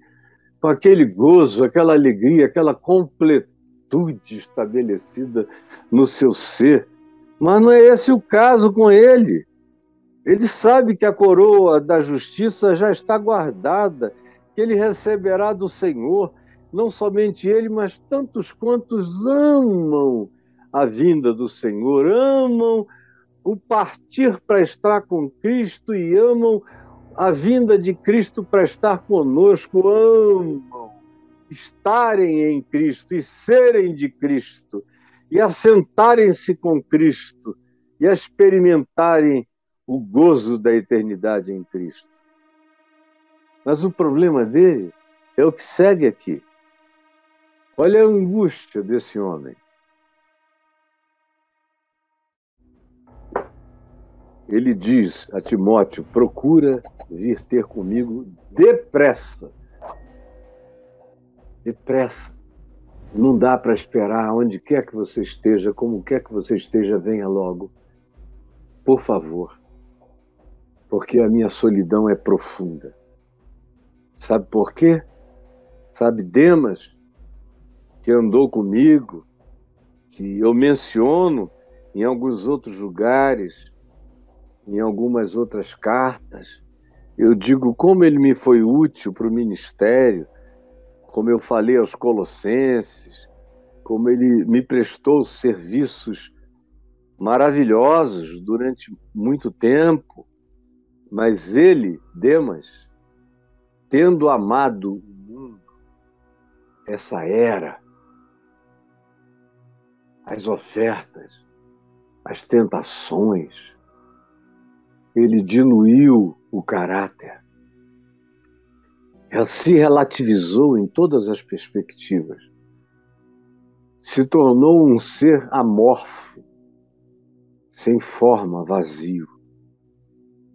com 0.60 0.68
aquele 0.68 1.04
gozo, 1.04 1.64
aquela 1.64 1.94
alegria, 1.94 2.46
aquela 2.46 2.74
completude 2.74 4.36
estabelecida 4.36 5.48
no 5.90 6.06
seu 6.06 6.32
ser. 6.32 6.86
Mas 7.42 7.60
não 7.60 7.72
é 7.72 7.80
esse 7.80 8.12
o 8.12 8.20
caso 8.20 8.72
com 8.72 8.88
ele. 8.88 9.44
Ele 10.24 10.46
sabe 10.46 10.96
que 10.96 11.04
a 11.04 11.12
coroa 11.12 11.80
da 11.80 11.98
justiça 11.98 12.72
já 12.72 12.88
está 12.88 13.18
guardada, 13.18 14.14
que 14.54 14.60
ele 14.60 14.76
receberá 14.76 15.52
do 15.52 15.68
Senhor, 15.68 16.32
não 16.72 16.88
somente 16.88 17.48
ele, 17.48 17.68
mas 17.68 17.98
tantos 17.98 18.52
quantos 18.52 19.26
amam 19.26 20.30
a 20.72 20.86
vinda 20.86 21.34
do 21.34 21.48
Senhor, 21.48 22.06
amam 22.06 22.86
o 23.42 23.56
partir 23.56 24.40
para 24.46 24.60
estar 24.60 25.00
com 25.00 25.28
Cristo 25.28 25.96
e 25.96 26.16
amam 26.16 26.62
a 27.16 27.32
vinda 27.32 27.76
de 27.76 27.92
Cristo 27.92 28.44
para 28.44 28.62
estar 28.62 28.98
conosco, 28.98 29.88
amam 29.88 30.92
estarem 31.50 32.44
em 32.44 32.62
Cristo 32.62 33.16
e 33.16 33.20
serem 33.20 33.96
de 33.96 34.08
Cristo 34.08 34.84
e 35.32 35.40
assentarem-se 35.40 36.54
com 36.54 36.82
Cristo 36.82 37.56
e 37.98 38.04
experimentarem 38.04 39.48
o 39.86 39.98
gozo 39.98 40.58
da 40.58 40.74
eternidade 40.74 41.54
em 41.54 41.64
Cristo. 41.64 42.10
Mas 43.64 43.82
o 43.82 43.90
problema 43.90 44.44
dele 44.44 44.92
é 45.34 45.42
o 45.42 45.50
que 45.50 45.62
segue 45.62 46.06
aqui. 46.06 46.42
Olha 47.78 48.02
a 48.02 48.06
angústia 48.06 48.82
desse 48.82 49.18
homem. 49.18 49.56
Ele 54.50 54.74
diz 54.74 55.26
a 55.32 55.40
Timóteo: 55.40 56.04
procura 56.12 56.82
vir 57.10 57.40
ter 57.40 57.64
comigo 57.64 58.26
depressa. 58.50 59.50
Depressa. 61.64 62.41
Não 63.14 63.36
dá 63.36 63.58
para 63.58 63.74
esperar 63.74 64.34
onde 64.34 64.58
quer 64.58 64.86
que 64.86 64.94
você 64.94 65.22
esteja, 65.22 65.72
como 65.72 66.02
quer 66.02 66.22
que 66.22 66.32
você 66.32 66.56
esteja, 66.56 66.98
venha 66.98 67.28
logo. 67.28 67.70
Por 68.84 69.00
favor 69.00 69.62
porque 70.92 71.20
a 71.20 71.26
minha 71.26 71.48
solidão 71.48 72.06
é 72.06 72.14
profunda. 72.14 72.94
Sabe 74.14 74.44
por 74.50 74.74
quê? 74.74 75.02
Sabe, 75.94 76.22
Demas, 76.22 76.94
que 78.02 78.12
andou 78.12 78.50
comigo, 78.50 79.26
que 80.10 80.38
eu 80.38 80.52
menciono 80.52 81.50
em 81.94 82.04
alguns 82.04 82.46
outros 82.46 82.78
lugares, 82.78 83.72
em 84.68 84.80
algumas 84.80 85.34
outras 85.34 85.74
cartas, 85.74 86.62
eu 87.16 87.34
digo 87.34 87.74
como 87.74 88.04
ele 88.04 88.18
me 88.18 88.34
foi 88.34 88.62
útil 88.62 89.14
para 89.14 89.28
o 89.28 89.32
ministério, 89.32 90.26
como 91.12 91.28
eu 91.28 91.38
falei 91.38 91.76
aos 91.76 91.94
Colossenses, 91.94 93.28
como 93.84 94.08
ele 94.08 94.46
me 94.46 94.62
prestou 94.62 95.24
serviços 95.26 96.32
maravilhosos 97.18 98.40
durante 98.40 98.90
muito 99.14 99.50
tempo, 99.50 100.26
mas 101.10 101.54
ele, 101.54 102.00
Demas, 102.14 102.88
tendo 103.90 104.30
amado 104.30 104.94
o 104.94 105.02
mundo, 105.02 105.60
essa 106.88 107.22
era, 107.26 107.78
as 110.24 110.48
ofertas, 110.48 111.44
as 112.24 112.42
tentações, 112.42 113.76
ele 115.14 115.42
diluiu 115.42 116.38
o 116.50 116.62
caráter. 116.62 117.41
Se 119.46 119.72
relativizou 119.72 120.78
em 120.78 120.86
todas 120.86 121.28
as 121.28 121.40
perspectivas. 121.40 122.38
Se 124.00 124.26
tornou 124.26 124.86
um 124.86 124.98
ser 124.98 125.48
amorfo, 125.50 126.44
sem 127.70 127.98
forma, 127.98 128.64
vazio. 128.64 129.26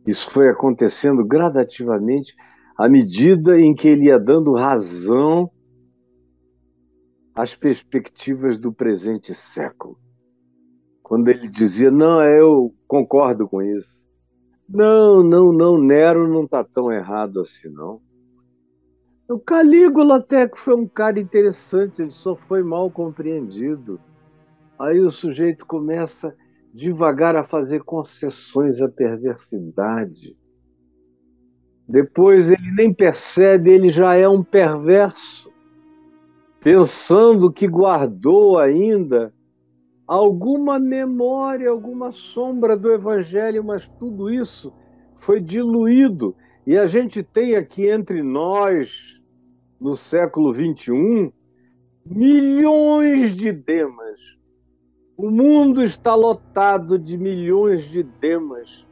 Isso 0.05 0.29
foi 0.29 0.49
acontecendo 0.49 1.25
gradativamente 1.25 2.35
à 2.77 2.87
medida 2.87 3.59
em 3.59 3.73
que 3.73 3.87
ele 3.87 4.05
ia 4.05 4.19
dando 4.19 4.53
razão 4.53 5.49
às 7.33 7.55
perspectivas 7.55 8.57
do 8.57 8.71
presente 8.71 9.33
século. 9.33 9.97
Quando 11.01 11.29
ele 11.29 11.49
dizia, 11.49 11.89
não, 11.89 12.21
eu 12.21 12.73
concordo 12.87 13.47
com 13.47 13.61
isso. 13.61 13.89
Não, 14.67 15.23
não, 15.23 15.53
não, 15.53 15.77
Nero 15.77 16.27
não 16.27 16.43
está 16.43 16.63
tão 16.63 16.91
errado 16.91 17.39
assim, 17.39 17.69
não. 17.69 18.01
O 19.29 19.37
Calígula 19.37 20.17
até 20.17 20.47
que 20.47 20.57
foi 20.57 20.73
um 20.73 20.87
cara 20.87 21.19
interessante, 21.19 22.01
ele 22.01 22.11
só 22.11 22.33
foi 22.33 22.63
mal 22.63 22.89
compreendido. 22.89 23.99
Aí 24.79 25.01
o 25.01 25.11
sujeito 25.11 25.65
começa 25.65 26.33
devagar 26.73 27.35
a 27.35 27.43
fazer 27.43 27.83
concessões 27.83 28.81
à 28.81 28.87
perversidade. 28.87 30.37
Depois 31.87 32.51
ele 32.51 32.71
nem 32.71 32.93
percebe, 32.93 33.71
ele 33.71 33.89
já 33.89 34.15
é 34.15 34.29
um 34.29 34.43
perverso, 34.43 35.51
pensando 36.61 37.51
que 37.51 37.67
guardou 37.67 38.57
ainda 38.57 39.33
alguma 40.05 40.79
memória, 40.79 41.69
alguma 41.69 42.13
sombra 42.13 42.77
do 42.77 42.91
Evangelho, 42.91 43.63
mas 43.63 43.89
tudo 43.89 44.29
isso 44.29 44.73
foi 45.17 45.41
diluído. 45.41 46.33
E 46.65 46.77
a 46.77 46.85
gente 46.85 47.23
tem 47.23 47.55
aqui 47.55 47.87
entre 47.87 48.21
nós, 48.21 49.16
no 49.79 49.95
século 49.95 50.53
XXI, 50.53 51.33
milhões 52.05 53.35
de 53.35 53.51
demas. 53.51 54.19
O 55.15 55.29
mundo 55.29 55.83
está 55.83 56.15
lotado 56.15 56.97
de 56.97 57.17
milhões 57.17 57.83
de 57.83 58.03
demas 58.03 58.87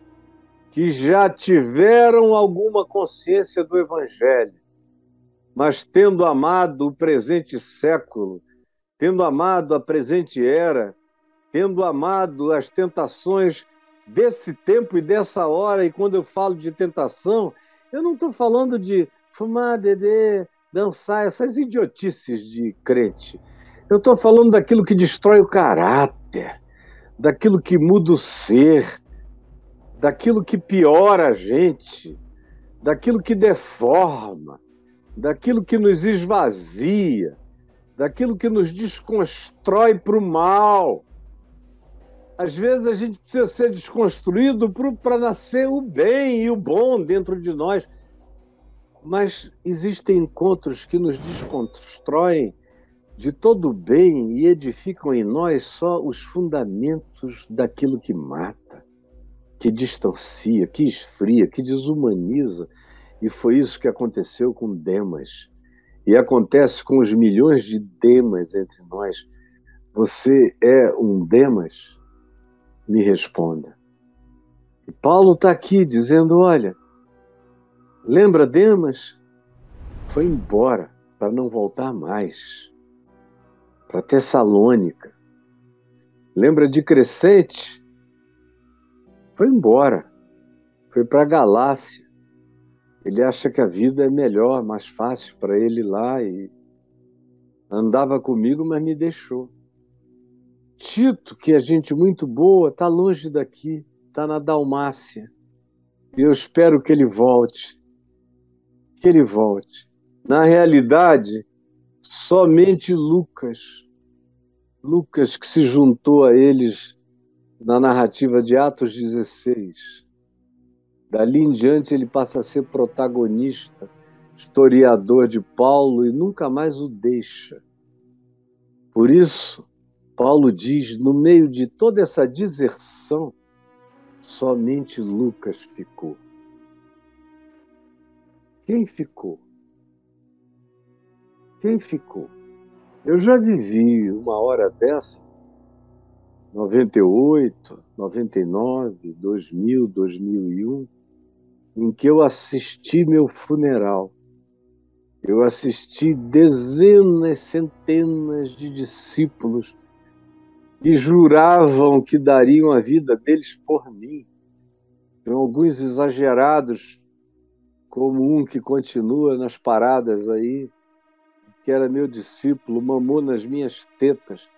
que 0.72 0.90
já 0.90 1.30
tiveram 1.30 2.36
alguma 2.36 2.86
consciência 2.86 3.64
do 3.64 3.78
Evangelho, 3.78 4.56
mas 5.56 5.86
tendo 5.86 6.26
amado 6.26 6.88
o 6.88 6.94
presente 6.94 7.58
século, 7.60 8.42
tendo 8.98 9.24
amado 9.24 9.74
a 9.74 9.80
presente 9.80 10.46
era, 10.46 10.94
tendo 11.52 11.84
amado 11.84 12.52
as 12.52 12.70
tentações 12.70 13.66
desse 14.06 14.54
tempo 14.54 14.98
e 14.98 15.02
dessa 15.02 15.48
hora, 15.48 15.86
e 15.86 15.92
quando 15.92 16.16
eu 16.16 16.24
falo 16.24 16.56
de 16.56 16.72
tentação, 16.72 17.54
eu 17.92 18.04
não 18.04 18.14
estou 18.14 18.32
falando 18.32 18.78
de 18.78 19.08
fumar, 19.32 19.80
beber, 19.80 20.50
dançar, 20.76 21.26
essas 21.26 21.58
idiotices 21.58 22.42
de 22.42 22.76
crente. 22.84 23.40
Eu 23.90 23.96
estou 23.96 24.18
falando 24.18 24.52
daquilo 24.52 24.84
que 24.84 24.94
destrói 24.94 25.40
o 25.40 25.48
caráter, 25.48 26.62
daquilo 27.18 27.62
que 27.62 27.78
muda 27.78 28.12
o 28.12 28.18
ser, 28.18 28.86
daquilo 29.98 30.44
que 30.44 30.58
piora 30.58 31.30
a 31.30 31.34
gente, 31.34 32.20
daquilo 32.84 33.24
que 33.24 33.34
deforma, 33.34 34.60
daquilo 35.16 35.64
que 35.64 35.78
nos 35.78 36.04
esvazia, 36.04 37.38
daquilo 37.96 38.36
que 38.36 38.50
nos 38.50 38.70
desconstrói 38.74 39.98
para 39.98 40.18
o 40.18 40.22
mal, 40.22 41.06
às 42.38 42.54
vezes 42.54 42.86
a 42.86 42.94
gente 42.94 43.18
precisa 43.18 43.46
ser 43.46 43.72
desconstruído 43.72 44.70
para 45.02 45.18
nascer 45.18 45.70
o 45.70 45.80
bem 45.80 46.44
e 46.44 46.52
o 46.52 46.58
bom 46.58 47.02
dentro 47.02 47.42
de 47.42 47.54
nós. 47.54 47.88
Mas 49.06 49.52
existem 49.64 50.18
encontros 50.18 50.84
que 50.84 50.98
nos 50.98 51.20
desconstroem 51.20 52.54
de 53.16 53.32
todo 53.32 53.70
o 53.70 53.74
bem 53.74 54.32
e 54.32 54.48
edificam 54.48 55.14
em 55.14 55.24
nós 55.24 55.64
só 55.64 56.02
os 56.04 56.22
fundamentos 56.22 57.46
daquilo 57.50 58.00
que 58.00 58.14
mata, 58.14 58.84
que 59.60 59.72
distancia, 59.72 60.68
que 60.68 60.84
esfria, 60.84 61.48
que 61.48 61.62
desumaniza. 61.62 62.68
E 63.22 63.30
foi 63.30 63.60
isso 63.60 63.80
que 63.80 63.88
aconteceu 63.88 64.54
com 64.54 64.76
Demas. 64.76 65.50
E 66.06 66.18
acontece 66.18 66.84
com 66.84 67.00
os 67.00 67.14
milhões 67.14 67.64
de 67.64 67.80
Demas 67.80 68.56
entre 68.56 68.84
nós. 68.90 69.26
Você 69.94 70.56
é 70.62 70.94
um 70.96 71.26
Demas? 71.26 71.96
me 72.88 73.02
responda. 73.04 73.76
E 74.88 74.92
Paulo 74.92 75.34
está 75.34 75.52
aqui 75.52 75.86
dizendo: 75.86 76.38
olha, 76.38 76.76
lembra 78.06 78.46
Demas? 78.48 79.20
Foi 80.08 80.26
embora 80.26 80.90
para 81.18 81.32
não 81.32 81.50
voltar 81.50 81.94
mais 81.94 82.72
para 83.88 84.02
Tessalônica. 84.02 85.14
Lembra 86.36 86.68
de 86.68 86.84
Crescente? 86.84 87.84
Foi 89.36 89.48
embora, 89.48 90.10
foi 90.92 91.06
para 91.06 91.26
Galácia. 91.26 92.06
Ele 93.06 93.22
acha 93.22 93.50
que 93.50 93.62
a 93.62 93.68
vida 93.68 94.06
é 94.06 94.10
melhor, 94.10 94.64
mais 94.64 94.88
fácil 94.88 95.36
para 95.38 95.58
ele 95.58 95.84
lá 95.84 96.22
e 96.22 96.50
andava 97.70 98.20
comigo, 98.20 98.66
mas 98.66 98.82
me 98.82 98.96
deixou. 98.96 99.50
Tito, 100.78 101.38
que 101.38 101.54
é 101.54 101.60
gente 101.60 101.94
muito 101.94 102.28
boa, 102.28 102.70
está 102.70 102.88
longe 102.88 103.30
daqui, 103.30 103.86
está 104.08 104.26
na 104.28 104.40
Dalmácia. 104.40 105.32
E 106.18 106.22
eu 106.22 106.32
espero 106.32 106.82
que 106.82 106.92
ele 106.92 107.06
volte. 107.06 107.80
Que 109.06 109.10
ele 109.10 109.24
volte. 109.24 109.88
Na 110.28 110.46
realidade, 110.46 111.46
somente 112.02 112.92
Lucas, 112.92 113.88
Lucas 114.84 115.38
que 115.38 115.46
se 115.46 115.62
juntou 115.62 116.24
a 116.24 116.36
eles 116.36 116.98
na 117.62 117.80
narrativa 117.80 118.42
de 118.42 118.58
Atos 118.58 118.96
16. 118.96 120.08
Dali 121.12 121.40
em 121.40 121.52
diante 121.52 121.94
ele 121.94 122.08
passa 122.08 122.40
a 122.40 122.42
ser 122.42 122.64
protagonista, 122.64 123.88
historiador 124.36 125.28
de 125.28 125.40
Paulo 125.40 126.04
e 126.04 126.12
nunca 126.12 126.50
mais 126.50 126.82
o 126.82 126.90
deixa. 126.90 127.62
Por 128.92 129.12
isso, 129.12 129.64
Paulo 130.16 130.52
diz: 130.52 130.98
no 130.98 131.14
meio 131.14 131.48
de 131.48 131.68
toda 131.68 132.02
essa 132.02 132.26
deserção, 132.28 133.32
somente 134.24 135.00
Lucas 135.00 135.58
ficou. 135.76 136.18
Quem 138.66 138.86
ficou? 138.86 139.40
Quem 141.62 141.80
ficou? 141.80 142.28
Eu 143.06 143.20
já 143.20 143.38
vivi 143.38 144.12
uma 144.12 144.40
hora 144.40 144.72
dessa, 144.72 145.24
98, 146.52 147.84
99, 147.96 149.14
2000, 149.20 149.88
2001, 149.88 150.88
em 151.78 151.92
que 151.92 152.10
eu 152.10 152.24
assisti 152.24 153.06
meu 153.06 153.28
funeral. 153.28 154.12
Eu 155.22 155.44
assisti 155.44 156.16
dezenas, 156.16 157.40
centenas 157.40 158.52
de 158.52 158.70
discípulos 158.70 159.78
e 160.84 160.96
juravam 160.96 162.02
que 162.02 162.18
dariam 162.18 162.72
a 162.72 162.80
vida 162.80 163.16
deles 163.16 163.56
por 163.56 163.92
mim. 163.92 164.26
Tem 165.24 165.34
alguns 165.34 165.82
exagerados, 165.82 167.00
como 167.96 168.38
um 168.38 168.44
que 168.44 168.60
continua 168.60 169.38
nas 169.38 169.58
paradas 169.58 170.28
aí, 170.28 170.70
que 171.64 171.72
era 171.72 171.88
meu 171.88 172.10
discípulo, 172.10 172.82
mamou 172.82 173.22
nas 173.22 173.46
minhas 173.46 173.88
tetas, 173.98 174.50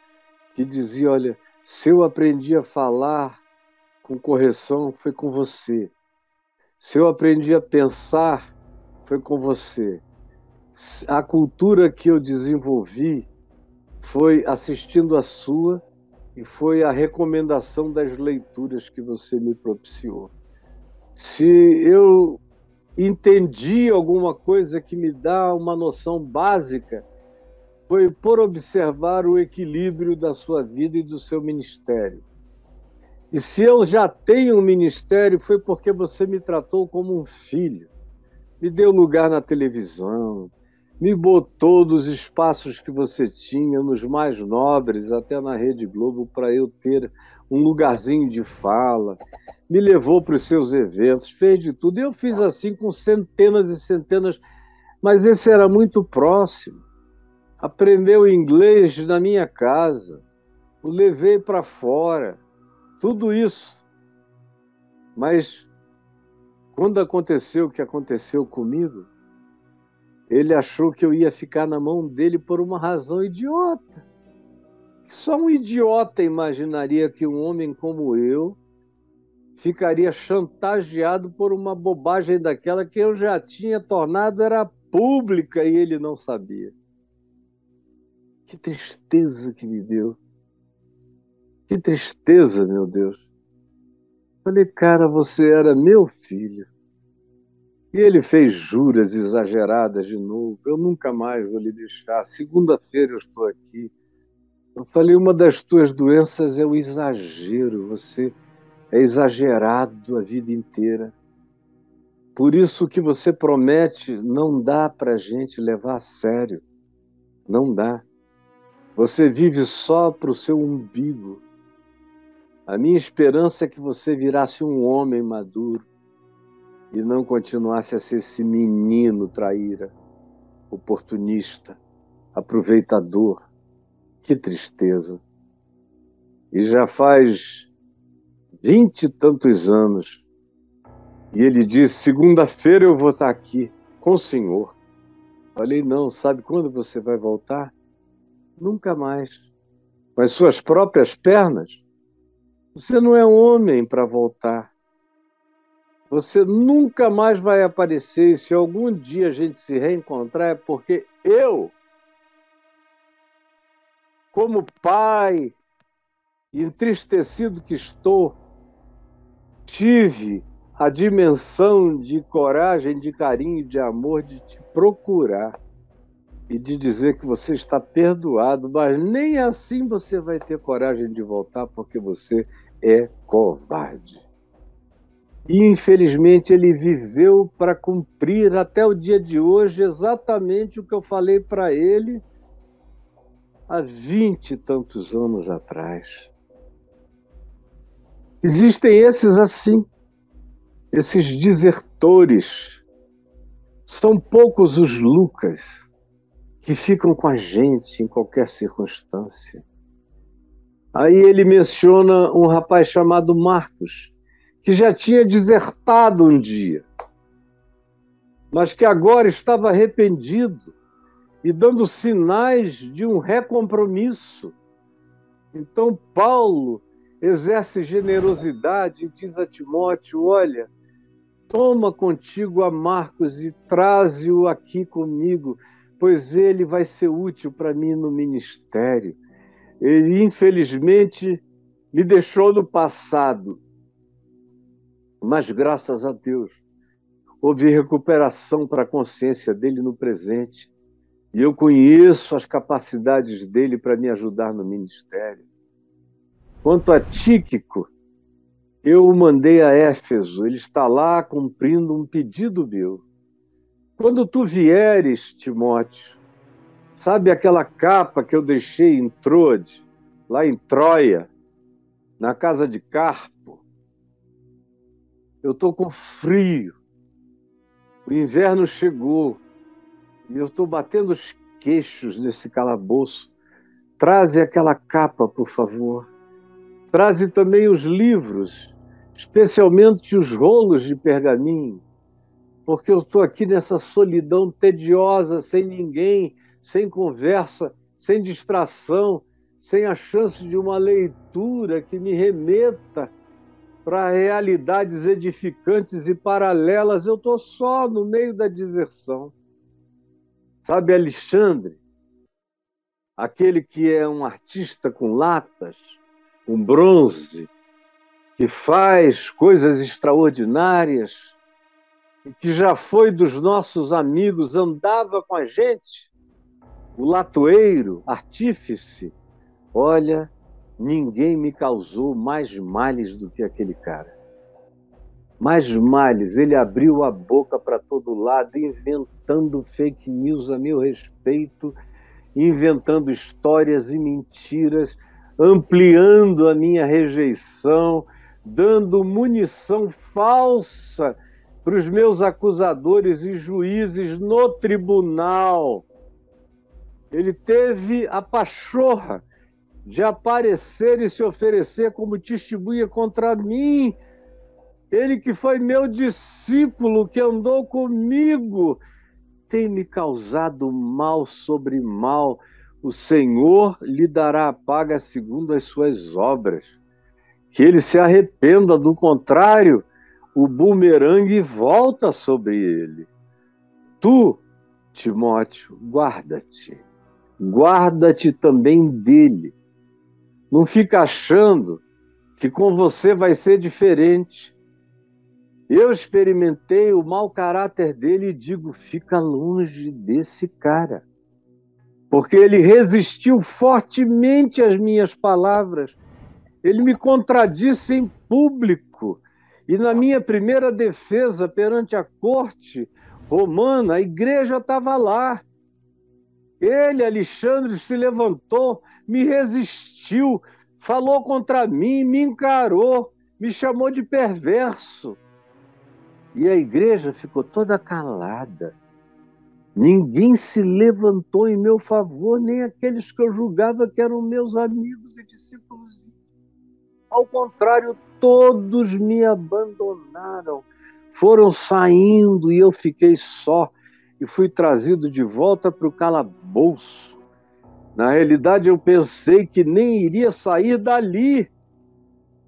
que 0.55 0.65
dizia: 0.65 1.11
Olha, 1.11 1.37
se 1.63 1.89
eu 1.89 2.03
aprendi 2.03 2.57
a 2.57 2.63
falar 2.63 3.39
com 4.01 4.17
correção, 4.17 4.91
foi 4.91 5.13
com 5.13 5.29
você. 5.29 5.91
Se 6.79 6.97
eu 6.97 7.07
aprendi 7.07 7.53
a 7.53 7.61
pensar, 7.61 8.55
foi 9.05 9.21
com 9.21 9.39
você. 9.39 10.01
A 11.07 11.21
cultura 11.21 11.91
que 11.91 12.09
eu 12.09 12.19
desenvolvi 12.19 13.29
foi 14.01 14.43
assistindo 14.47 15.15
a 15.15 15.21
sua 15.21 15.79
e 16.35 16.43
foi 16.43 16.81
a 16.81 16.89
recomendação 16.89 17.91
das 17.91 18.17
leituras 18.17 18.89
que 18.89 19.01
você 19.01 19.39
me 19.39 19.53
propiciou. 19.53 20.31
Se 21.13 21.45
eu 21.87 22.39
entendi 22.97 23.89
alguma 23.89 24.33
coisa 24.33 24.81
que 24.81 24.95
me 24.95 25.11
dá 25.11 25.53
uma 25.53 25.75
noção 25.75 26.19
básica, 26.19 27.05
foi 27.87 28.09
por 28.09 28.39
observar 28.39 29.25
o 29.25 29.37
equilíbrio 29.37 30.15
da 30.15 30.33
sua 30.33 30.63
vida 30.63 30.97
e 30.97 31.03
do 31.03 31.17
seu 31.17 31.41
ministério. 31.41 32.23
E 33.31 33.39
se 33.39 33.63
eu 33.63 33.85
já 33.85 34.07
tenho 34.07 34.57
um 34.57 34.61
ministério, 34.61 35.39
foi 35.39 35.59
porque 35.59 35.91
você 35.91 36.25
me 36.25 36.39
tratou 36.39 36.87
como 36.87 37.19
um 37.19 37.25
filho, 37.25 37.87
me 38.61 38.69
deu 38.69 38.91
lugar 38.91 39.29
na 39.29 39.41
televisão, 39.41 40.49
me 40.99 41.13
botou 41.13 41.85
dos 41.85 42.07
espaços 42.07 42.81
que 42.81 42.89
você 42.89 43.25
tinha, 43.27 43.81
nos 43.81 44.03
mais 44.03 44.39
nobres, 44.39 45.11
até 45.11 45.39
na 45.39 45.55
Rede 45.55 45.85
Globo, 45.85 46.25
para 46.25 46.53
eu 46.53 46.67
ter 46.67 47.11
um 47.51 47.59
lugarzinho 47.59 48.29
de 48.29 48.43
fala, 48.43 49.17
me 49.69 49.81
levou 49.81 50.21
para 50.21 50.35
os 50.35 50.43
seus 50.43 50.73
eventos, 50.73 51.29
fez 51.29 51.59
de 51.59 51.73
tudo. 51.73 51.99
Eu 51.99 52.13
fiz 52.13 52.39
assim 52.39 52.75
com 52.75 52.89
centenas 52.91 53.69
e 53.69 53.79
centenas, 53.79 54.39
mas 55.01 55.25
esse 55.25 55.51
era 55.51 55.67
muito 55.67 56.03
próximo. 56.03 56.81
Aprendeu 57.57 58.27
inglês 58.27 58.97
na 59.05 59.19
minha 59.19 59.47
casa, 59.47 60.21
o 60.81 60.89
levei 60.89 61.39
para 61.39 61.63
fora, 61.63 62.39
tudo 63.01 63.33
isso. 63.33 63.75
Mas 65.15 65.67
quando 66.75 66.99
aconteceu 66.99 67.65
o 67.65 67.71
que 67.71 67.81
aconteceu 67.81 68.45
comigo, 68.45 69.05
ele 70.29 70.53
achou 70.53 70.91
que 70.91 71.05
eu 71.05 71.13
ia 71.13 71.31
ficar 71.31 71.65
na 71.67 71.79
mão 71.79 72.07
dele 72.07 72.37
por 72.37 72.61
uma 72.61 72.77
razão 72.77 73.23
idiota. 73.23 74.05
Só 75.07 75.37
um 75.37 75.49
idiota 75.49 76.21
imaginaria 76.21 77.09
que 77.09 77.25
um 77.25 77.41
homem 77.41 77.73
como 77.73 78.15
eu 78.15 78.55
ficaria 79.57 80.11
chantageado 80.11 81.31
por 81.31 81.51
uma 81.51 81.75
bobagem 81.75 82.39
daquela 82.39 82.85
que 82.85 82.99
eu 82.99 83.15
já 83.15 83.39
tinha 83.39 83.79
tornado 83.79 84.43
era 84.43 84.63
pública 84.91 85.63
e 85.63 85.75
ele 85.75 85.97
não 85.97 86.15
sabia. 86.15 86.71
Que 88.45 88.55
tristeza 88.55 89.51
que 89.51 89.65
me 89.65 89.81
deu. 89.81 90.15
Que 91.67 91.77
tristeza, 91.77 92.65
meu 92.65 92.85
Deus. 92.85 93.17
Falei, 94.43 94.65
cara, 94.65 95.07
você 95.07 95.49
era 95.49 95.75
meu 95.75 96.07
filho. 96.07 96.65
E 97.93 97.97
ele 97.97 98.21
fez 98.21 98.51
juras 98.51 99.15
exageradas 99.15 100.05
de 100.05 100.17
novo. 100.17 100.59
Eu 100.65 100.77
nunca 100.77 101.11
mais 101.11 101.49
vou 101.49 101.59
lhe 101.59 101.71
deixar. 101.71 102.23
Segunda-feira 102.25 103.13
eu 103.13 103.17
estou 103.17 103.47
aqui. 103.47 103.91
Eu 104.75 104.85
falei, 104.85 105.15
uma 105.15 105.33
das 105.33 105.63
tuas 105.63 105.91
doenças 105.91 106.59
é 106.59 106.65
o 106.65 106.75
exagero. 106.75 107.87
Você 107.87 108.31
é 108.91 108.99
exagerado 108.99 110.17
a 110.17 110.21
vida 110.21 110.51
inteira. 110.51 111.13
Por 112.35 112.53
isso 112.53 112.85
o 112.85 112.87
que 112.87 113.01
você 113.01 113.33
promete 113.33 114.15
não 114.15 114.61
dá 114.61 114.89
para 114.89 115.13
a 115.13 115.17
gente 115.17 115.59
levar 115.59 115.95
a 115.95 115.99
sério. 115.99 116.61
Não 117.47 117.73
dá. 117.73 118.03
Você 118.95 119.29
vive 119.29 119.63
só 119.63 120.11
para 120.11 120.31
o 120.31 120.35
seu 120.35 120.59
umbigo. 120.59 121.41
A 122.65 122.77
minha 122.77 122.97
esperança 122.97 123.65
é 123.65 123.67
que 123.67 123.79
você 123.79 124.15
virasse 124.15 124.63
um 124.63 124.83
homem 124.83 125.21
maduro 125.21 125.85
e 126.93 127.01
não 127.01 127.23
continuasse 127.23 127.95
a 127.95 127.99
ser 127.99 128.17
esse 128.17 128.43
menino 128.43 129.27
traíra, 129.27 129.91
oportunista, 130.69 131.77
aproveitador. 132.33 133.41
Que 134.21 134.35
tristeza. 134.35 135.19
E 136.51 136.63
já 136.63 136.85
faz 136.85 137.67
vinte 138.67 139.03
e 139.03 139.09
tantos 139.09 139.71
anos. 139.71 140.21
E 141.33 141.41
ele 141.41 141.63
disse: 141.63 141.93
segunda-feira 141.93 142.85
eu 142.85 142.97
vou 142.97 143.11
estar 143.11 143.29
aqui 143.29 143.71
com 144.01 144.11
o 144.11 144.17
senhor. 144.17 144.75
Falei: 145.55 145.81
não, 145.81 146.09
sabe 146.09 146.41
quando 146.41 146.69
você 146.69 146.99
vai 146.99 147.17
voltar? 147.17 147.73
Nunca 148.59 148.93
mais. 148.93 149.41
Com 150.13 150.21
as 150.21 150.31
suas 150.31 150.59
próprias 150.59 151.15
pernas? 151.15 151.81
Você 152.75 152.99
não 152.99 153.15
é 153.15 153.25
homem 153.25 153.85
para 153.85 154.05
voltar. 154.05 154.69
Você 156.09 156.43
nunca 156.43 157.09
mais 157.09 157.39
vai 157.39 157.63
aparecer. 157.63 158.31
E 158.31 158.37
se 158.37 158.53
algum 158.53 158.91
dia 158.91 159.27
a 159.27 159.31
gente 159.31 159.57
se 159.57 159.77
reencontrar, 159.77 160.49
é 160.51 160.55
porque 160.55 161.05
eu, 161.23 161.71
como 164.31 164.65
pai, 164.81 165.53
entristecido 166.53 167.61
que 167.61 167.73
estou, 167.73 168.35
tive 169.67 170.43
a 170.73 170.89
dimensão 170.89 171.97
de 171.97 172.21
coragem, 172.21 172.99
de 172.99 173.11
carinho, 173.11 173.63
de 173.63 173.79
amor 173.79 174.23
de 174.23 174.39
te 174.39 174.59
procurar 174.73 175.59
e 176.49 176.57
de 176.57 176.77
dizer 176.77 177.19
que 177.19 177.25
você 177.25 177.53
está 177.53 177.79
perdoado, 177.79 178.69
mas 178.69 178.97
nem 178.97 179.37
assim 179.37 179.87
você 179.87 180.19
vai 180.19 180.39
ter 180.39 180.57
coragem 180.57 181.11
de 181.11 181.21
voltar 181.21 181.67
porque 181.67 181.99
você 181.99 182.47
é 182.81 183.09
covarde. 183.25 184.25
E 185.49 185.65
infelizmente 185.65 186.53
ele 186.53 186.73
viveu 186.73 187.51
para 187.57 187.75
cumprir 187.75 188.55
até 188.55 188.85
o 188.85 188.93
dia 188.93 189.19
de 189.19 189.39
hoje 189.39 189.83
exatamente 189.83 190.79
o 190.79 190.83
que 190.83 190.93
eu 190.93 191.01
falei 191.01 191.39
para 191.39 191.73
ele 191.73 192.21
há 193.67 193.81
vinte 193.81 194.51
e 194.51 194.57
tantos 194.57 195.15
anos 195.15 195.49
atrás. 195.49 196.29
Existem 198.43 198.99
esses 198.99 199.37
assim, 199.37 199.83
esses 200.91 201.37
desertores. 201.37 202.81
São 203.85 204.19
poucos 204.19 204.77
os 204.77 204.99
Lucas 204.99 205.87
que 206.61 206.75
ficam 206.75 207.15
com 207.15 207.27
a 207.27 207.37
gente 207.37 208.03
em 208.03 208.07
qualquer 208.07 208.47
circunstância. 208.49 209.63
Aí 210.93 211.15
ele 211.15 211.45
menciona 211.45 212.31
um 212.31 212.47
rapaz 212.47 212.87
chamado 212.87 213.35
Marcos, 213.35 214.11
que 214.61 214.71
já 214.71 214.93
tinha 214.93 215.25
desertado 215.25 216.25
um 216.25 216.39
dia, 216.39 216.83
mas 218.51 218.73
que 218.73 218.83
agora 218.83 219.27
estava 219.27 219.69
arrependido 219.69 220.73
e 221.43 221.53
dando 221.53 221.85
sinais 221.85 222.73
de 222.75 223.05
um 223.05 223.19
recompromisso. 223.19 224.53
Então, 225.53 225.97
Paulo 226.13 226.81
exerce 227.21 227.83
generosidade 227.83 229.05
e 229.05 229.09
diz 229.09 229.37
a 229.37 229.45
Timóteo: 229.45 230.25
Olha, 230.25 230.69
toma 231.47 231.91
contigo 231.91 232.63
a 232.63 232.71
Marcos 232.71 233.43
e 233.43 233.51
traze-o 233.67 234.47
aqui 234.47 234.85
comigo, 234.85 235.57
pois 235.99 236.35
ele 236.35 236.65
vai 236.65 236.85
ser 236.85 237.07
útil 237.07 237.51
para 237.51 237.73
mim 237.73 237.95
no 237.95 238.11
ministério. 238.11 239.15
Ele, 239.79 240.23
infelizmente, 240.23 241.41
me 241.93 242.03
deixou 242.03 242.53
no 242.53 242.65
passado, 242.65 243.59
mas 245.21 245.49
graças 245.49 246.03
a 246.03 246.11
Deus, 246.11 246.51
houve 247.41 247.69
recuperação 247.69 248.67
para 248.67 248.83
a 248.83 248.87
consciência 248.87 249.53
dele 249.53 249.81
no 249.81 249.93
presente. 249.93 250.71
E 251.33 251.41
eu 251.41 251.53
conheço 251.53 252.35
as 252.35 252.45
capacidades 252.45 253.45
dele 253.45 253.77
para 253.77 253.95
me 253.95 254.09
ajudar 254.09 254.53
no 254.53 254.65
ministério. 254.65 255.46
Quanto 256.67 256.91
a 256.91 256.99
Tíquico, 256.99 257.87
eu 258.83 259.05
o 259.05 259.15
mandei 259.15 259.61
a 259.61 259.71
Éfeso, 259.71 260.45
ele 260.45 260.57
está 260.57 260.85
lá 260.85 261.23
cumprindo 261.23 261.95
um 261.95 262.05
pedido 262.05 262.67
meu. 262.67 263.01
Quando 263.95 264.27
tu 264.27 264.43
vieres, 264.43 265.31
Timóteo, 265.33 266.17
sabe 266.93 267.31
aquela 267.31 267.63
capa 267.63 268.21
que 268.21 268.35
eu 268.35 268.41
deixei 268.41 268.95
em 268.95 269.07
Troade, 269.07 269.81
lá 270.27 270.45
em 270.45 270.57
Troia, 270.57 271.29
na 272.19 272.35
casa 272.35 272.67
de 272.67 272.81
Carpo? 272.81 273.63
Eu 275.41 275.51
estou 275.51 275.73
com 275.73 275.89
frio, 275.89 276.75
o 278.05 278.11
inverno 278.11 278.67
chegou 278.67 279.39
e 280.29 280.37
eu 280.37 280.47
estou 280.47 280.67
batendo 280.67 281.13
os 281.13 281.33
queixos 281.61 282.19
nesse 282.19 282.49
calabouço. 282.49 283.31
Traze 283.97 284.41
aquela 284.41 284.75
capa, 284.75 285.29
por 285.29 285.47
favor. 285.47 286.16
Traze 286.91 287.29
também 287.29 287.67
os 287.67 287.81
livros, 287.81 288.73
especialmente 289.13 290.17
os 290.17 290.31
rolos 290.31 290.83
de 290.83 290.95
pergaminho, 290.95 291.81
porque 292.65 292.91
eu 292.91 292.99
estou 292.99 293.21
aqui 293.21 293.45
nessa 293.45 293.77
solidão 293.77 294.51
tediosa, 294.51 295.41
sem 295.41 295.65
ninguém, 295.65 296.35
sem 296.61 296.89
conversa, 296.89 297.73
sem 297.97 298.21
distração, 298.21 299.21
sem 299.59 299.85
a 299.85 299.95
chance 299.95 300.47
de 300.47 300.57
uma 300.57 300.77
leitura 300.77 301.81
que 301.81 301.99
me 301.99 302.13
remeta 302.13 303.11
para 303.83 304.09
realidades 304.09 305.05
edificantes 305.05 306.07
e 306.07 306.15
paralelas. 306.15 307.07
Eu 307.07 307.15
estou 307.15 307.37
só 307.37 307.87
no 307.87 308.05
meio 308.05 308.33
da 308.33 308.47
deserção. 308.47 309.31
Sabe, 310.63 310.93
Alexandre, 310.93 311.79
aquele 313.15 313.61
que 313.61 313.91
é 313.91 314.07
um 314.07 314.25
artista 314.25 314.91
com 314.91 315.13
latas, 315.15 315.97
um 316.47 316.63
bronze 316.63 317.49
que 318.37 318.47
faz 318.47 319.29
coisas 319.29 319.79
extraordinárias, 319.79 321.35
que 322.39 322.51
já 322.51 322.75
foi 322.75 323.11
dos 323.11 323.41
nossos 323.41 323.91
amigos, 323.91 324.55
andava 324.55 325.23
com 325.23 325.35
a 325.35 325.45
gente, 325.45 326.11
o 326.97 327.05
latoeiro, 327.05 328.03
artífice, 328.05 329.13
olha, 329.73 330.29
ninguém 330.79 331.35
me 331.35 331.51
causou 331.51 332.13
mais 332.13 332.57
males 332.57 333.15
do 333.15 333.29
que 333.29 333.43
aquele 333.43 333.73
cara. 333.73 334.15
Mais 335.39 335.75
males, 335.77 336.37
ele 336.37 336.55
abriu 336.55 337.03
a 337.03 337.11
boca 337.11 337.59
para 337.59 337.77
todo 337.77 338.13
lado, 338.15 338.57
inventando 338.57 339.63
fake 339.63 340.09
news 340.09 340.49
a 340.49 340.57
meu 340.57 340.79
respeito, 340.79 341.73
inventando 342.35 343.11
histórias 343.11 343.93
e 343.93 343.99
mentiras, 343.99 344.97
ampliando 345.39 346.47
a 346.47 346.55
minha 346.55 346.85
rejeição, 346.85 348.05
dando 348.43 349.03
munição 349.03 349.89
falsa 349.89 351.15
para 351.63 351.75
os 351.75 351.87
meus 351.89 352.21
acusadores 352.21 353.23
e 353.23 353.33
juízes 353.33 354.17
no 354.17 354.49
tribunal. 354.49 355.85
Ele 357.11 357.33
teve 357.33 358.07
a 358.07 358.21
pachorra 358.21 359.23
de 359.85 360.03
aparecer 360.03 361.01
e 361.01 361.09
se 361.09 361.23
oferecer 361.23 361.91
como 361.91 362.19
testemunha 362.19 362.87
contra 362.87 363.35
mim. 363.35 363.95
Ele 364.91 365.17
que 365.17 365.33
foi 365.33 365.59
meu 365.59 365.87
discípulo, 365.87 367.07
que 367.07 367.19
andou 367.19 367.65
comigo, 367.65 368.79
tem 369.47 369.69
me 369.69 369.85
causado 369.85 370.71
mal 370.71 371.25
sobre 371.25 371.79
mal. 371.79 372.39
O 372.87 372.91
Senhor 372.91 373.77
lhe 373.81 374.07
dará 374.07 374.47
a 374.47 374.53
paga 374.53 374.97
segundo 374.97 375.53
as 375.53 375.65
suas 375.65 376.15
obras. 376.15 376.79
Que 377.51 377.63
ele 377.63 377.81
se 377.81 377.99
arrependa, 377.99 378.77
do 378.77 378.95
contrário, 378.95 379.83
o 380.33 380.47
bumerangue 380.47 381.41
volta 381.41 382.11
sobre 382.11 382.55
ele. 382.55 383.07
Tu, 383.99 384.39
Timóteo, 384.93 385.77
guarda-te. 385.91 386.79
Guarda-te 387.39 388.31
também 388.31 388.87
dele 388.87 389.53
não 390.51 390.65
fica 390.65 391.01
achando 391.01 391.81
que 392.37 392.49
com 392.49 392.75
você 392.75 393.13
vai 393.13 393.35
ser 393.35 393.57
diferente. 393.57 394.55
Eu 395.69 395.91
experimentei 395.91 396.93
o 396.93 397.03
mau 397.03 397.29
caráter 397.29 397.93
dele 397.93 398.29
e 398.29 398.33
digo: 398.33 398.71
fica 398.71 399.19
longe 399.19 399.91
desse 399.91 400.47
cara. 400.47 401.03
Porque 402.09 402.35
ele 402.35 402.57
resistiu 402.57 403.41
fortemente 403.41 404.61
às 404.61 404.77
minhas 404.77 405.13
palavras. 405.13 405.95
Ele 406.63 406.83
me 406.83 406.95
contradisse 406.95 407.93
em 407.95 408.07
público. 408.29 409.19
E 409.67 409.77
na 409.77 409.93
minha 409.93 410.21
primeira 410.21 410.71
defesa 410.71 411.47
perante 411.47 411.95
a 411.95 412.03
corte 412.03 412.89
romana, 413.29 413.95
a 413.95 414.01
igreja 414.01 414.57
estava 414.57 414.95
lá. 414.95 415.41
Ele, 416.59 417.05
Alexandre, 417.05 417.77
se 417.77 417.95
levantou, 417.95 418.81
me 419.07 419.23
resistiu, 419.23 420.41
falou 420.79 421.23
contra 421.23 421.67
mim, 421.67 422.03
me 422.03 422.19
encarou, 422.19 423.13
me 423.39 423.51
chamou 423.51 423.91
de 423.91 424.01
perverso. 424.01 425.17
E 426.33 426.47
a 426.47 426.55
igreja 426.55 427.13
ficou 427.13 427.43
toda 427.43 427.77
calada. 427.77 428.75
Ninguém 429.77 430.35
se 430.35 430.63
levantou 430.63 431.47
em 431.47 431.55
meu 431.55 431.77
favor, 431.77 432.39
nem 432.41 432.63
aqueles 432.63 433.11
que 433.11 433.21
eu 433.21 433.31
julgava 433.31 433.87
que 433.87 434.01
eram 434.01 434.23
meus 434.23 434.55
amigos 434.55 435.19
e 435.19 435.23
discípulos. 435.23 436.03
Ao 437.07 437.23
contrário, 437.27 437.95
todos 438.19 438.97
me 438.97 439.23
abandonaram, 439.23 440.63
foram 441.13 441.51
saindo 441.51 442.51
e 442.51 442.57
eu 442.57 442.71
fiquei 442.71 443.15
só 443.15 443.71
e 444.19 444.25
fui 444.25 444.49
trazido 444.49 445.11
de 445.11 445.23
volta 445.23 445.71
para 445.71 445.87
o 445.87 445.91
calabouço. 445.91 447.15
Na 447.95 448.09
realidade, 448.09 448.69
eu 448.71 448.79
pensei 448.79 449.45
que 449.45 449.63
nem 449.63 450.03
iria 450.03 450.31
sair 450.31 450.79
dali, 450.79 451.51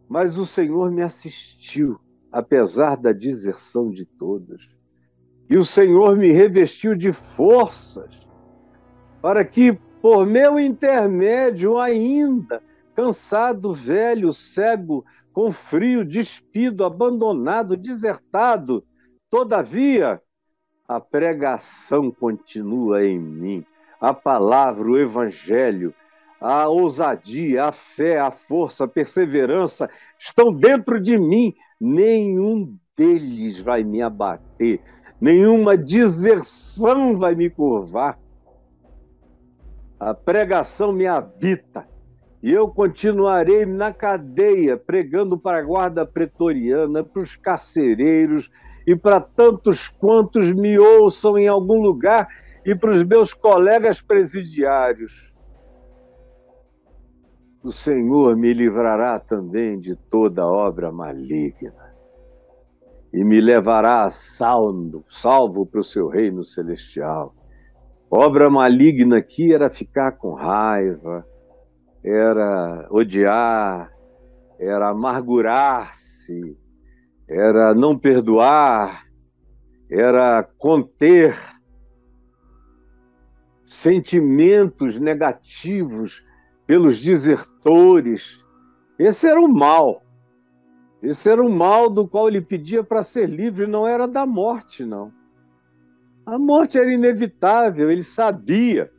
mas 0.09 0.39
o 0.39 0.47
Senhor 0.47 0.89
me 0.89 1.03
assistiu, 1.03 1.99
apesar 2.31 2.97
da 2.97 3.11
deserção 3.11 3.91
de 3.91 4.03
todos. 4.03 4.78
E 5.49 5.57
o 5.57 5.65
Senhor 5.65 6.15
me 6.15 6.31
revestiu 6.31 6.95
de 6.95 7.11
forças, 7.11 8.19
para 9.21 9.43
que, 9.43 9.73
por 10.01 10.25
meu 10.25 10.59
intermédio, 10.59 11.77
ainda, 11.77 12.61
cansado, 12.95 13.73
velho, 13.73 14.31
cego, 14.31 15.03
com 15.33 15.51
frio, 15.51 16.05
despido, 16.05 16.85
abandonado, 16.85 17.75
desertado, 17.75 18.83
todavia, 19.29 20.21
a 20.87 20.99
pregação 20.99 22.11
continua 22.11 23.05
em 23.05 23.19
mim, 23.19 23.65
a 23.99 24.13
palavra, 24.13 24.87
o 24.87 24.97
evangelho, 24.97 25.93
a 26.39 26.67
ousadia, 26.67 27.65
a 27.65 27.71
fé, 27.71 28.19
a 28.19 28.31
força, 28.31 28.85
a 28.85 28.87
perseverança 28.87 29.89
estão 30.17 30.53
dentro 30.53 30.99
de 30.99 31.17
mim. 31.17 31.53
Nenhum 31.79 32.77
deles 32.95 33.59
vai 33.59 33.83
me 33.83 34.01
abater, 34.01 34.81
nenhuma 35.19 35.77
deserção 35.77 37.15
vai 37.15 37.35
me 37.35 37.49
curvar. 37.49 38.17
A 39.99 40.13
pregação 40.13 40.91
me 40.91 41.05
habita 41.05 41.87
e 42.41 42.51
eu 42.51 42.69
continuarei 42.69 43.65
na 43.65 43.91
cadeia, 43.93 44.77
pregando 44.77 45.37
para 45.37 45.57
a 45.57 45.63
guarda 45.63 46.05
pretoriana, 46.05 47.03
para 47.03 47.21
os 47.21 47.35
carcereiros, 47.35 48.49
e 48.89 48.95
para 48.95 49.19
tantos 49.19 49.87
quantos 49.87 50.51
me 50.51 50.79
ouçam 50.79 51.37
em 51.37 51.47
algum 51.47 51.79
lugar 51.79 52.27
e 52.65 52.73
para 52.73 52.89
os 52.89 53.03
meus 53.03 53.35
colegas 53.35 54.01
presidiários. 54.01 55.31
O 57.61 57.71
Senhor 57.71 58.35
me 58.35 58.51
livrará 58.51 59.19
também 59.19 59.79
de 59.79 59.95
toda 59.95 60.47
obra 60.47 60.91
maligna 60.91 61.88
e 63.11 63.23
me 63.23 63.41
levará 63.41 64.09
salvo, 64.11 65.03
salvo 65.09 65.65
para 65.65 65.79
o 65.79 65.83
seu 65.83 66.07
reino 66.07 66.43
celestial. 66.43 67.35
Obra 68.09 68.49
maligna 68.49 69.17
aqui 69.17 69.53
era 69.53 69.69
ficar 69.69 70.13
com 70.13 70.33
raiva, 70.33 71.25
era 72.03 72.87
odiar, 72.89 73.91
era 74.59 74.89
amargurar-se, 74.89 76.57
era 77.27 77.73
não 77.73 77.97
perdoar, 77.97 79.05
era 79.89 80.43
conter 80.57 81.35
sentimentos 83.65 84.99
negativos 84.99 86.23
pelos 86.65 87.01
desertores. 87.01 88.43
Esse 88.97 89.27
era 89.27 89.39
o 89.39 89.47
mal. 89.47 90.01
Esse 91.01 91.29
era 91.29 91.43
o 91.43 91.49
mal 91.49 91.89
do 91.89 92.07
qual 92.07 92.27
ele 92.27 92.41
pedia 92.41 92.83
para 92.83 93.03
ser 93.03 93.27
livre, 93.29 93.65
não 93.65 93.87
era 93.87 94.07
da 94.07 94.25
morte, 94.25 94.83
não. 94.83 95.11
A 96.25 96.37
morte 96.37 96.77
era 96.77 96.91
inevitável, 96.91 97.89
ele 97.89 98.03
sabia. 98.03 98.91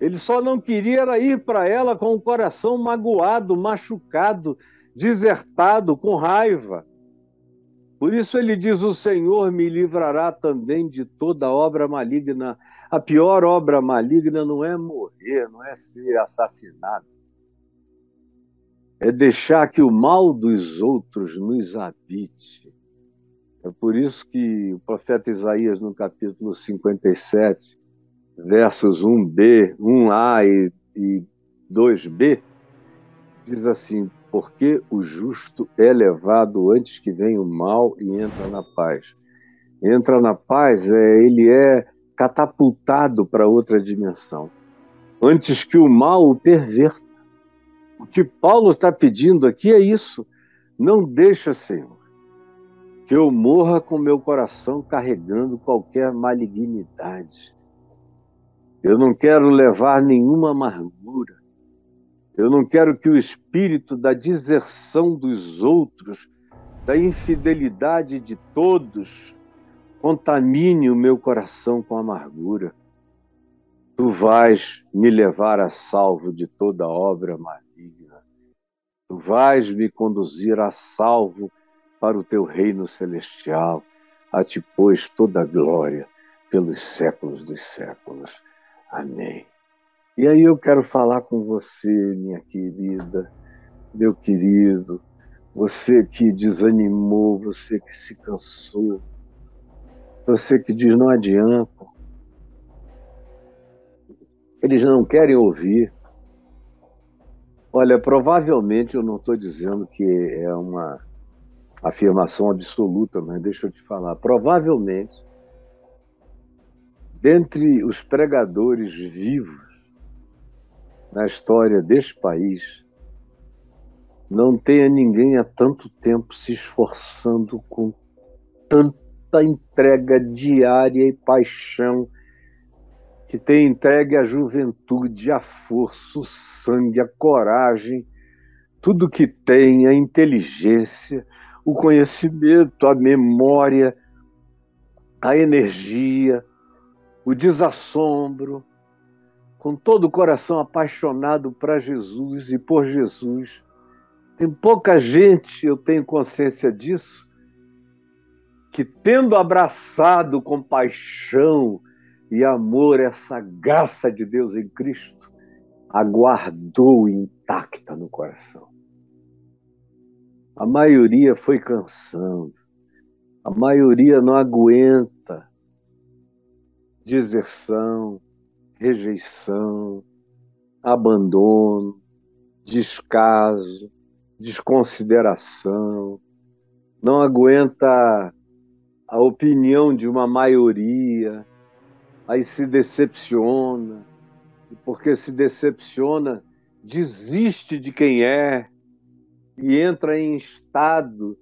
Ele 0.00 0.16
só 0.16 0.40
não 0.40 0.60
queria 0.60 1.18
ir 1.18 1.44
para 1.44 1.68
ela 1.68 1.96
com 1.96 2.14
o 2.14 2.20
coração 2.20 2.78
magoado, 2.78 3.56
machucado, 3.56 4.56
desertado, 4.94 5.96
com 5.96 6.14
raiva. 6.14 6.86
Por 7.98 8.14
isso 8.14 8.38
ele 8.38 8.56
diz: 8.56 8.82
O 8.82 8.94
Senhor 8.94 9.50
me 9.50 9.68
livrará 9.68 10.30
também 10.30 10.88
de 10.88 11.04
toda 11.04 11.50
obra 11.50 11.88
maligna. 11.88 12.58
A 12.90 13.00
pior 13.00 13.44
obra 13.44 13.80
maligna 13.80 14.44
não 14.44 14.64
é 14.64 14.76
morrer, 14.76 15.48
não 15.50 15.64
é 15.64 15.76
ser 15.76 16.16
assassinado. 16.18 17.06
É 19.00 19.10
deixar 19.12 19.68
que 19.68 19.82
o 19.82 19.90
mal 19.90 20.32
dos 20.32 20.80
outros 20.80 21.38
nos 21.38 21.76
habite. 21.76 22.72
É 23.64 23.70
por 23.70 23.96
isso 23.96 24.26
que 24.26 24.72
o 24.72 24.78
profeta 24.80 25.30
Isaías, 25.30 25.80
no 25.80 25.94
capítulo 25.94 26.54
57, 26.54 27.78
versos 28.36 29.02
1b, 29.02 29.76
1a 29.76 30.46
e, 30.46 30.72
e 30.96 31.24
2b, 31.72 32.40
diz 33.46 33.66
assim: 33.66 34.10
porque 34.34 34.82
o 34.90 35.00
justo 35.00 35.68
é 35.78 35.92
levado 35.92 36.72
antes 36.72 36.98
que 36.98 37.12
venha 37.12 37.40
o 37.40 37.46
mal 37.46 37.94
e 38.00 38.20
entra 38.20 38.48
na 38.48 38.64
paz. 38.64 39.14
Entra 39.80 40.20
na 40.20 40.34
paz, 40.34 40.90
é, 40.90 41.24
ele 41.24 41.48
é 41.48 41.86
catapultado 42.16 43.24
para 43.24 43.46
outra 43.46 43.80
dimensão, 43.80 44.50
antes 45.22 45.62
que 45.62 45.78
o 45.78 45.88
mal 45.88 46.28
o 46.28 46.34
perverta. 46.34 47.03
O 47.98 48.06
que 48.06 48.24
Paulo 48.24 48.70
está 48.70 48.90
pedindo 48.90 49.46
aqui 49.46 49.72
é 49.72 49.78
isso. 49.78 50.26
Não 50.78 51.04
deixa, 51.04 51.52
Senhor, 51.52 51.98
que 53.06 53.14
eu 53.14 53.30
morra 53.30 53.80
com 53.80 53.98
meu 53.98 54.18
coração 54.18 54.82
carregando 54.82 55.58
qualquer 55.58 56.12
malignidade. 56.12 57.54
Eu 58.82 58.98
não 58.98 59.14
quero 59.14 59.48
levar 59.48 60.02
nenhuma 60.02 60.50
amargura. 60.50 61.36
Eu 62.36 62.50
não 62.50 62.66
quero 62.66 62.98
que 62.98 63.08
o 63.08 63.16
espírito 63.16 63.96
da 63.96 64.12
deserção 64.12 65.14
dos 65.14 65.62
outros, 65.62 66.28
da 66.84 66.96
infidelidade 66.96 68.18
de 68.18 68.36
todos, 68.52 69.34
contamine 70.00 70.90
o 70.90 70.96
meu 70.96 71.16
coração 71.16 71.82
com 71.82 71.96
amargura. 71.96 72.74
Tu 73.96 74.08
vais 74.08 74.84
me 74.92 75.08
levar 75.08 75.60
a 75.60 75.70
salvo 75.70 76.32
de 76.32 76.46
toda 76.46 76.86
obra. 76.86 77.38
Tu 79.08 79.16
vais 79.16 79.70
me 79.72 79.90
conduzir 79.90 80.58
a 80.60 80.70
salvo 80.70 81.50
para 82.00 82.18
o 82.18 82.24
teu 82.24 82.44
reino 82.44 82.86
celestial. 82.86 83.82
A 84.32 84.42
ti, 84.42 84.64
pois, 84.76 85.08
toda 85.08 85.42
a 85.42 85.44
glória 85.44 86.08
pelos 86.50 86.80
séculos 86.80 87.44
dos 87.44 87.60
séculos. 87.62 88.42
Amém. 88.90 89.46
E 90.16 90.28
aí 90.28 90.42
eu 90.42 90.56
quero 90.56 90.82
falar 90.82 91.22
com 91.22 91.42
você, 91.42 91.90
minha 91.90 92.40
querida, 92.40 93.32
meu 93.92 94.14
querido, 94.14 95.00
você 95.54 96.04
que 96.04 96.32
desanimou, 96.32 97.38
você 97.38 97.80
que 97.80 97.96
se 97.96 98.14
cansou, 98.16 99.02
você 100.26 100.58
que 100.58 100.72
diz 100.72 100.96
não 100.96 101.08
adianta. 101.08 101.86
Eles 104.62 104.82
não 104.82 105.04
querem 105.04 105.36
ouvir. 105.36 105.92
Olha, 107.76 108.00
provavelmente 108.00 108.94
eu 108.94 109.02
não 109.02 109.16
estou 109.16 109.36
dizendo 109.36 109.84
que 109.84 110.04
é 110.04 110.54
uma 110.54 111.00
afirmação 111.82 112.48
absoluta, 112.52 113.20
mas 113.20 113.42
deixa 113.42 113.66
eu 113.66 113.72
te 113.72 113.82
falar. 113.82 114.14
Provavelmente, 114.14 115.12
dentre 117.20 117.84
os 117.84 118.00
pregadores 118.00 118.94
vivos, 118.94 119.90
na 121.12 121.26
história 121.26 121.82
deste 121.82 122.14
país, 122.20 122.86
não 124.30 124.56
tenha 124.56 124.88
ninguém 124.88 125.36
há 125.36 125.42
tanto 125.42 125.90
tempo 126.00 126.32
se 126.32 126.52
esforçando 126.52 127.60
com 127.68 127.92
tanta 128.68 129.42
entrega 129.42 130.20
diária 130.20 131.08
e 131.08 131.12
paixão 131.12 132.08
que 133.34 133.38
tem 133.40 133.66
entregue 133.66 134.16
a 134.16 134.22
juventude, 134.22 135.32
a 135.32 135.40
força, 135.40 136.20
o 136.20 136.22
sangue, 136.22 137.00
a 137.00 137.08
coragem, 137.18 138.06
tudo 138.80 139.10
que 139.10 139.26
tem, 139.26 139.88
a 139.88 139.92
inteligência, 139.92 141.26
o 141.64 141.74
conhecimento, 141.74 142.86
a 142.86 142.94
memória, 142.94 143.92
a 145.20 145.36
energia, 145.36 146.44
o 147.24 147.34
desassombro, 147.34 148.64
com 149.58 149.74
todo 149.74 150.04
o 150.04 150.10
coração 150.12 150.60
apaixonado 150.60 151.50
para 151.50 151.80
Jesus 151.80 152.52
e 152.52 152.58
por 152.58 152.84
Jesus. 152.84 153.64
Tem 154.38 154.48
pouca 154.48 154.96
gente, 154.96 155.66
eu 155.66 155.76
tenho 155.76 156.04
consciência 156.04 156.70
disso, 156.70 157.28
que 158.70 158.84
tendo 158.84 159.34
abraçado 159.34 160.40
com 160.40 160.62
paixão 160.62 161.80
e 162.30 162.44
amor 162.44 163.00
essa 163.00 163.40
graça 163.40 164.10
de 164.10 164.24
Deus 164.24 164.54
em 164.54 164.68
Cristo, 164.68 165.32
aguardou 165.88 167.08
intacta 167.08 167.94
no 167.94 168.08
coração. 168.08 168.68
A 170.56 170.66
maioria 170.66 171.34
foi 171.36 171.58
cansando, 171.58 172.54
a 173.44 173.50
maioria 173.50 174.20
não 174.20 174.34
aguenta 174.34 175.48
deserção, 177.04 178.20
rejeição, 178.76 180.02
abandono, 180.82 182.00
descaso, 182.64 183.90
desconsideração, 184.38 186.20
não 187.02 187.20
aguenta 187.20 188.32
a 189.06 189.22
opinião 189.22 189.94
de 189.94 190.08
uma 190.08 190.26
maioria, 190.26 191.46
aí 192.26 192.42
se 192.42 192.66
decepciona, 192.66 194.04
e 194.70 194.76
porque 194.76 195.14
se 195.14 195.32
decepciona, 195.32 196.42
desiste 196.82 197.78
de 197.78 197.92
quem 197.92 198.24
é 198.24 198.66
e 199.56 199.78
entra 199.78 200.18
em 200.18 200.36
estado 200.36 201.36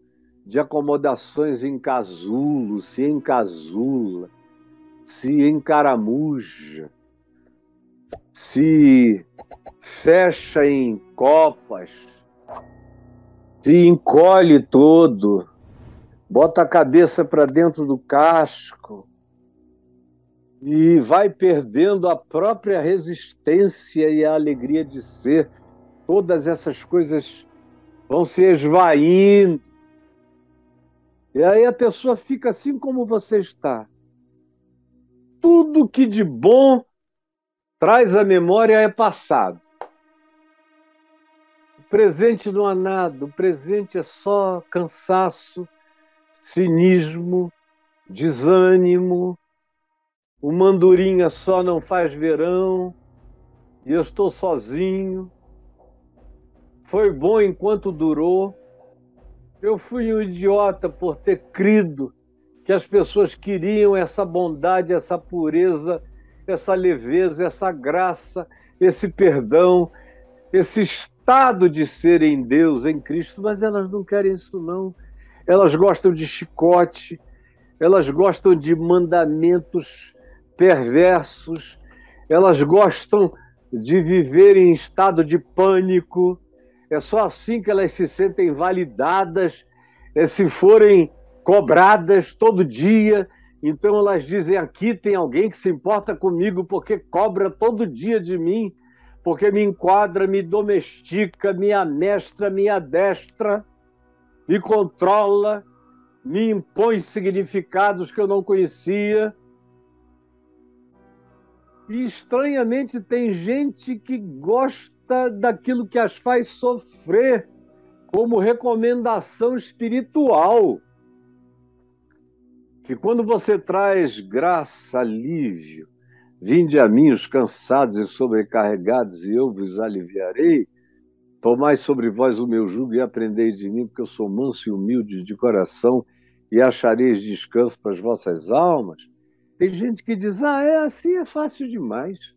de 0.44 0.58
acomodações 0.58 1.64
em 1.64 1.78
casulo, 1.78 2.80
se 2.80 3.04
encasula, 3.04 4.28
se 5.06 5.48
encaramuja 5.48 6.90
se 8.32 9.24
fecha 9.80 10.64
em 10.64 10.96
copas, 11.14 11.90
se 13.62 13.86
encolhe 13.86 14.60
todo, 14.62 15.48
bota 16.28 16.62
a 16.62 16.68
cabeça 16.68 17.24
para 17.24 17.44
dentro 17.44 17.86
do 17.86 17.98
casco 17.98 19.06
e 20.64 21.00
vai 21.00 21.28
perdendo 21.28 22.08
a 22.08 22.14
própria 22.16 22.80
resistência 22.80 24.08
e 24.08 24.24
a 24.24 24.34
alegria 24.34 24.84
de 24.84 25.02
ser. 25.02 25.50
Todas 26.06 26.46
essas 26.46 26.84
coisas 26.84 27.46
vão 28.08 28.24
se 28.24 28.44
esvaindo. 28.44 29.60
E 31.34 31.42
aí 31.42 31.66
a 31.66 31.72
pessoa 31.72 32.14
fica 32.14 32.50
assim 32.50 32.78
como 32.78 33.04
você 33.04 33.38
está. 33.38 33.88
Tudo 35.40 35.88
que 35.88 36.06
de 36.06 36.22
bom 36.22 36.84
traz 37.80 38.14
a 38.14 38.22
memória 38.22 38.76
é 38.76 38.88
passado. 38.88 39.60
O 41.80 41.82
presente 41.90 42.52
não 42.52 42.66
há 42.66 42.74
nada, 42.74 43.24
o 43.24 43.32
presente 43.32 43.98
é 43.98 44.02
só 44.02 44.62
cansaço, 44.70 45.66
cinismo, 46.40 47.52
desânimo. 48.08 49.36
O 50.42 50.52
mandurinha 50.52 51.30
só 51.30 51.62
não 51.62 51.80
faz 51.80 52.12
verão 52.12 52.92
e 53.86 53.92
eu 53.92 54.00
estou 54.02 54.28
sozinho. 54.28 55.30
Foi 56.82 57.10
bom 57.10 57.40
enquanto 57.40 57.90
durou. 57.90 58.54
Eu 59.62 59.78
fui 59.78 60.12
um 60.12 60.20
idiota 60.20 60.88
por 60.88 61.16
ter 61.16 61.38
crido 61.52 62.12
que 62.64 62.72
as 62.72 62.86
pessoas 62.86 63.34
queriam 63.34 63.96
essa 63.96 64.24
bondade, 64.24 64.92
essa 64.92 65.16
pureza 65.16 66.02
essa 66.46 66.74
leveza, 66.74 67.44
essa 67.44 67.70
graça, 67.70 68.46
esse 68.80 69.08
perdão, 69.08 69.90
esse 70.52 70.80
estado 70.80 71.68
de 71.68 71.86
ser 71.86 72.22
em 72.22 72.42
Deus, 72.42 72.84
em 72.84 73.00
Cristo, 73.00 73.40
mas 73.40 73.62
elas 73.62 73.90
não 73.90 74.04
querem 74.04 74.32
isso, 74.32 74.60
não. 74.60 74.94
Elas 75.46 75.74
gostam 75.74 76.12
de 76.12 76.26
chicote, 76.26 77.20
elas 77.78 78.08
gostam 78.10 78.54
de 78.54 78.74
mandamentos 78.74 80.14
perversos, 80.62 81.76
elas 82.28 82.62
gostam 82.62 83.32
de 83.72 84.00
viver 84.00 84.56
em 84.56 84.72
estado 84.72 85.24
de 85.24 85.36
pânico. 85.36 86.40
É 86.88 87.00
só 87.00 87.24
assim 87.24 87.60
que 87.60 87.68
elas 87.68 87.90
se 87.90 88.06
sentem 88.06 88.52
validadas, 88.52 89.66
é 90.14 90.24
se 90.24 90.48
forem 90.48 91.10
cobradas 91.42 92.32
todo 92.32 92.64
dia, 92.64 93.28
então 93.60 93.96
elas 93.96 94.24
dizem: 94.24 94.56
aqui 94.56 94.94
tem 94.94 95.16
alguém 95.16 95.50
que 95.50 95.56
se 95.56 95.68
importa 95.68 96.14
comigo 96.14 96.62
porque 96.62 96.96
cobra 96.96 97.50
todo 97.50 97.84
dia 97.84 98.20
de 98.20 98.38
mim, 98.38 98.72
porque 99.24 99.50
me 99.50 99.64
enquadra, 99.64 100.28
me 100.28 100.42
domestica, 100.42 101.52
me 101.52 101.72
amestra, 101.72 102.48
me 102.48 102.68
adestra, 102.68 103.64
me 104.46 104.60
controla, 104.60 105.64
me 106.24 106.50
impõe 106.50 107.00
significados 107.00 108.12
que 108.12 108.20
eu 108.20 108.28
não 108.28 108.44
conhecia. 108.44 109.34
E 111.92 112.04
estranhamente 112.04 112.98
tem 113.02 113.30
gente 113.30 113.96
que 113.96 114.16
gosta 114.16 115.28
daquilo 115.28 115.86
que 115.86 115.98
as 115.98 116.16
faz 116.16 116.48
sofrer 116.48 117.46
como 118.06 118.38
recomendação 118.38 119.54
espiritual 119.54 120.80
que 122.82 122.96
quando 122.96 123.22
você 123.22 123.58
traz 123.58 124.18
graça, 124.20 125.00
alívio, 125.00 125.86
vinde 126.40 126.78
a 126.78 126.88
mim 126.88 127.12
os 127.12 127.26
cansados 127.26 127.98
e 127.98 128.06
sobrecarregados, 128.06 129.24
e 129.24 129.34
eu 129.34 129.52
vos 129.52 129.78
aliviarei, 129.78 130.66
tomai 131.42 131.76
sobre 131.76 132.08
vós 132.08 132.40
o 132.40 132.46
meu 132.46 132.66
jugo 132.66 132.94
e 132.94 133.02
aprendei 133.02 133.50
de 133.50 133.68
mim, 133.68 133.86
porque 133.86 134.00
eu 134.00 134.06
sou 134.06 134.30
manso 134.30 134.70
e 134.70 134.72
humilde 134.72 135.22
de 135.22 135.36
coração, 135.36 136.06
e 136.50 136.58
achareis 136.58 137.20
descanso 137.20 137.78
para 137.78 137.92
as 137.92 138.00
vossas 138.00 138.50
almas. 138.50 139.11
Tem 139.62 139.68
gente 139.68 140.02
que 140.02 140.16
diz, 140.16 140.42
ah, 140.42 140.60
é 140.64 140.78
assim, 140.78 141.18
é 141.18 141.24
fácil 141.24 141.68
demais. 141.68 142.34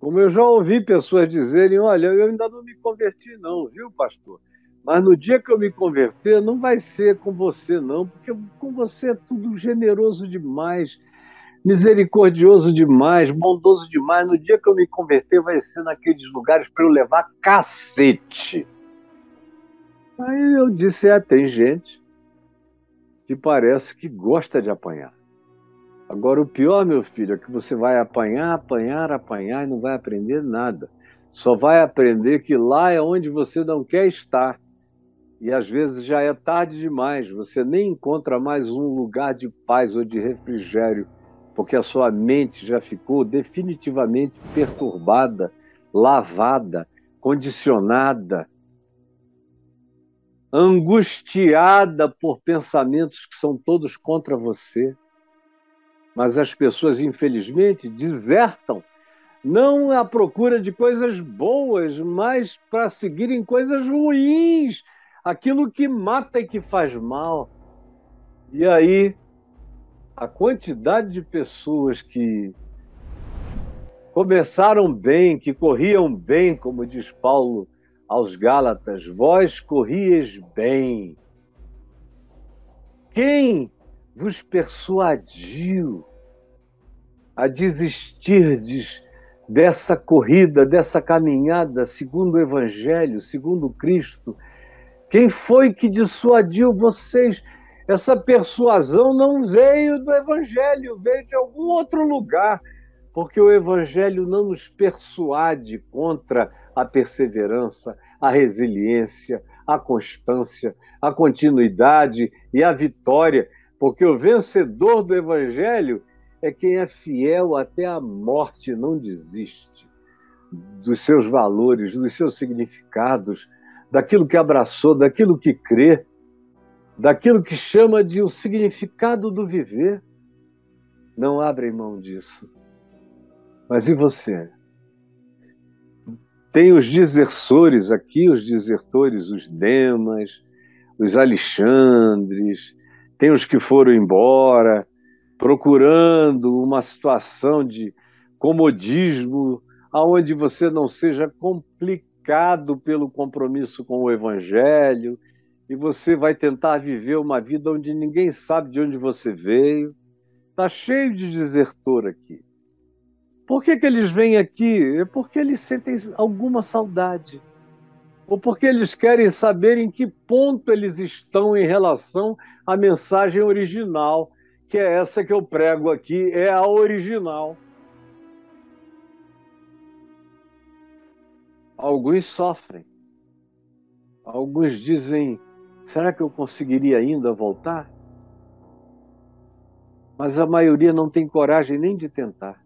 Como 0.00 0.18
eu 0.18 0.30
já 0.30 0.42
ouvi 0.42 0.82
pessoas 0.82 1.28
dizerem, 1.28 1.78
olha, 1.78 2.06
eu 2.06 2.24
ainda 2.24 2.48
não 2.48 2.62
me 2.62 2.74
converti 2.76 3.36
não, 3.36 3.68
viu, 3.68 3.90
pastor? 3.90 4.40
Mas 4.82 5.04
no 5.04 5.14
dia 5.14 5.38
que 5.38 5.52
eu 5.52 5.58
me 5.58 5.70
converter, 5.70 6.40
não 6.40 6.58
vai 6.58 6.78
ser 6.78 7.18
com 7.18 7.34
você, 7.34 7.82
não, 7.82 8.08
porque 8.08 8.32
com 8.58 8.72
você 8.72 9.10
é 9.10 9.14
tudo 9.14 9.58
generoso 9.58 10.26
demais. 10.26 10.98
misericordioso 11.62 12.72
demais, 12.72 13.30
bondoso 13.30 13.86
demais. 13.90 14.26
No 14.26 14.38
dia 14.38 14.58
que 14.58 14.70
eu 14.70 14.74
me 14.74 14.86
converter, 14.86 15.42
vai 15.42 15.60
ser 15.60 15.82
naqueles 15.82 16.32
lugares 16.32 16.66
para 16.66 16.86
eu 16.86 16.88
levar 16.88 17.30
cacete. 17.42 18.66
Aí 20.18 20.54
eu 20.54 20.70
disse: 20.70 21.08
é, 21.08 21.20
tem 21.20 21.44
gente 21.44 22.02
que 23.26 23.36
parece 23.36 23.94
que 23.94 24.08
gosta 24.08 24.62
de 24.62 24.70
apanhar. 24.70 25.12
Agora, 26.08 26.40
o 26.40 26.46
pior, 26.46 26.84
meu 26.84 27.02
filho, 27.02 27.34
é 27.34 27.38
que 27.38 27.50
você 27.50 27.74
vai 27.74 27.98
apanhar, 27.98 28.54
apanhar, 28.54 29.10
apanhar 29.10 29.64
e 29.64 29.70
não 29.70 29.80
vai 29.80 29.94
aprender 29.94 30.42
nada. 30.42 30.88
Só 31.32 31.56
vai 31.56 31.80
aprender 31.80 32.40
que 32.40 32.56
lá 32.56 32.92
é 32.92 33.00
onde 33.00 33.28
você 33.30 33.64
não 33.64 33.82
quer 33.82 34.06
estar. 34.06 34.60
E 35.40 35.50
às 35.50 35.68
vezes 35.68 36.04
já 36.04 36.22
é 36.22 36.32
tarde 36.32 36.78
demais, 36.78 37.28
você 37.28 37.64
nem 37.64 37.88
encontra 37.90 38.38
mais 38.38 38.70
um 38.70 38.94
lugar 38.94 39.34
de 39.34 39.48
paz 39.66 39.96
ou 39.96 40.04
de 40.04 40.18
refrigério, 40.18 41.06
porque 41.54 41.76
a 41.76 41.82
sua 41.82 42.10
mente 42.10 42.64
já 42.64 42.80
ficou 42.80 43.24
definitivamente 43.24 44.34
perturbada, 44.54 45.52
lavada, 45.92 46.86
condicionada, 47.20 48.48
angustiada 50.52 52.08
por 52.08 52.40
pensamentos 52.40 53.26
que 53.26 53.36
são 53.36 53.56
todos 53.56 53.96
contra 53.96 54.36
você. 54.36 54.96
Mas 56.14 56.38
as 56.38 56.54
pessoas, 56.54 57.00
infelizmente, 57.00 57.88
desertam, 57.88 58.82
não 59.42 59.90
à 59.90 60.04
procura 60.04 60.60
de 60.60 60.72
coisas 60.72 61.20
boas, 61.20 61.98
mas 61.98 62.58
para 62.70 62.88
seguirem 62.88 63.44
coisas 63.44 63.88
ruins, 63.88 64.84
aquilo 65.24 65.70
que 65.70 65.88
mata 65.88 66.40
e 66.40 66.46
que 66.46 66.60
faz 66.60 66.94
mal. 66.94 67.50
E 68.52 68.64
aí, 68.64 69.14
a 70.16 70.28
quantidade 70.28 71.12
de 71.12 71.20
pessoas 71.20 72.00
que 72.00 72.54
começaram 74.12 74.92
bem, 74.92 75.38
que 75.38 75.52
corriam 75.52 76.14
bem, 76.14 76.56
como 76.56 76.86
diz 76.86 77.10
Paulo 77.10 77.66
aos 78.08 78.36
Gálatas: 78.36 79.06
Vós 79.06 79.58
corrieis 79.58 80.38
bem. 80.54 81.16
Quem 83.10 83.70
vos 84.14 84.42
persuadiu 84.42 86.04
a 87.36 87.48
desistirdes 87.48 89.02
dessa 89.48 89.96
corrida, 89.96 90.64
dessa 90.64 91.02
caminhada 91.02 91.84
segundo 91.84 92.34
o 92.34 92.40
Evangelho, 92.40 93.20
segundo 93.20 93.70
Cristo? 93.70 94.36
Quem 95.10 95.28
foi 95.28 95.72
que 95.72 95.88
dissuadiu 95.88 96.72
vocês? 96.72 97.42
Essa 97.86 98.16
persuasão 98.16 99.14
não 99.14 99.42
veio 99.42 99.98
do 99.98 100.12
Evangelho, 100.12 100.98
veio 101.00 101.26
de 101.26 101.36
algum 101.36 101.64
outro 101.64 102.06
lugar, 102.06 102.60
porque 103.12 103.40
o 103.40 103.52
Evangelho 103.52 104.26
não 104.26 104.44
nos 104.44 104.68
persuade 104.68 105.78
contra 105.90 106.50
a 106.74 106.84
perseverança, 106.84 107.96
a 108.20 108.30
resiliência, 108.30 109.42
a 109.66 109.78
constância, 109.78 110.74
a 111.00 111.12
continuidade 111.12 112.32
e 112.52 112.64
a 112.64 112.72
vitória, 112.72 113.46
porque 113.78 114.04
o 114.04 114.16
vencedor 114.16 115.02
do 115.02 115.14
Evangelho 115.14 116.02
é 116.40 116.52
quem 116.52 116.78
é 116.78 116.86
fiel 116.86 117.56
até 117.56 117.86
a 117.86 118.00
morte, 118.00 118.74
não 118.74 118.98
desiste 118.98 119.88
dos 120.82 121.00
seus 121.00 121.26
valores, 121.26 121.94
dos 121.94 122.12
seus 122.12 122.36
significados, 122.36 123.48
daquilo 123.90 124.26
que 124.26 124.36
abraçou, 124.36 124.96
daquilo 124.96 125.38
que 125.38 125.54
crê, 125.54 126.04
daquilo 126.98 127.42
que 127.42 127.54
chama 127.54 128.04
de 128.04 128.22
o 128.22 128.28
significado 128.28 129.30
do 129.30 129.46
viver. 129.46 130.02
Não 131.16 131.40
abrem 131.40 131.72
mão 131.72 132.00
disso. 132.00 132.48
Mas 133.68 133.88
e 133.88 133.94
você? 133.94 134.50
Tem 136.52 136.72
os 136.72 136.90
desertores 136.90 137.90
aqui, 137.90 138.30
os 138.30 138.46
desertores, 138.46 139.30
os 139.30 139.48
Demas, 139.48 140.44
os 140.98 141.16
Alexandres, 141.16 142.76
tem 143.24 143.30
os 143.30 143.46
que 143.46 143.58
foram 143.58 143.90
embora, 143.90 144.86
procurando 145.38 146.62
uma 146.62 146.82
situação 146.82 147.64
de 147.64 147.94
comodismo, 148.38 149.62
aonde 149.90 150.34
você 150.34 150.68
não 150.68 150.86
seja 150.86 151.32
complicado 151.40 152.76
pelo 152.76 153.10
compromisso 153.10 153.82
com 153.82 154.02
o 154.02 154.10
Evangelho, 154.10 155.18
e 155.70 155.74
você 155.74 156.14
vai 156.14 156.34
tentar 156.34 156.76
viver 156.76 157.16
uma 157.16 157.40
vida 157.40 157.72
onde 157.72 157.94
ninguém 157.94 158.30
sabe 158.30 158.70
de 158.70 158.78
onde 158.78 158.98
você 158.98 159.32
veio. 159.32 159.94
Está 160.50 160.68
cheio 160.68 161.14
de 161.14 161.30
desertor 161.30 162.06
aqui. 162.06 162.44
Por 163.46 163.64
que, 163.64 163.74
que 163.78 163.86
eles 163.86 164.10
vêm 164.10 164.36
aqui? 164.36 164.98
É 164.98 165.06
porque 165.06 165.38
eles 165.38 165.60
sentem 165.60 165.94
alguma 166.18 166.62
saudade. 166.62 167.40
Ou 168.26 168.38
porque 168.38 168.66
eles 168.66 168.94
querem 168.94 169.28
saber 169.28 169.78
em 169.78 169.90
que 169.90 170.06
ponto 170.06 170.72
eles 170.72 170.98
estão 170.98 171.56
em 171.56 171.66
relação 171.66 172.36
à 172.66 172.76
mensagem 172.76 173.42
original, 173.42 174.30
que 174.68 174.78
é 174.78 174.94
essa 174.94 175.24
que 175.24 175.32
eu 175.32 175.42
prego 175.42 175.90
aqui, 175.90 176.30
é 176.32 176.50
a 176.50 176.66
original. 176.66 177.56
Alguns 181.76 182.24
sofrem. 182.24 182.86
Alguns 184.24 184.80
dizem: 184.80 185.38
será 185.82 186.12
que 186.12 186.22
eu 186.22 186.30
conseguiria 186.30 186.98
ainda 186.98 187.32
voltar? 187.32 187.90
Mas 190.16 190.38
a 190.38 190.46
maioria 190.46 190.92
não 190.92 191.10
tem 191.10 191.28
coragem 191.28 191.78
nem 191.78 191.96
de 191.96 192.08
tentar 192.08 192.64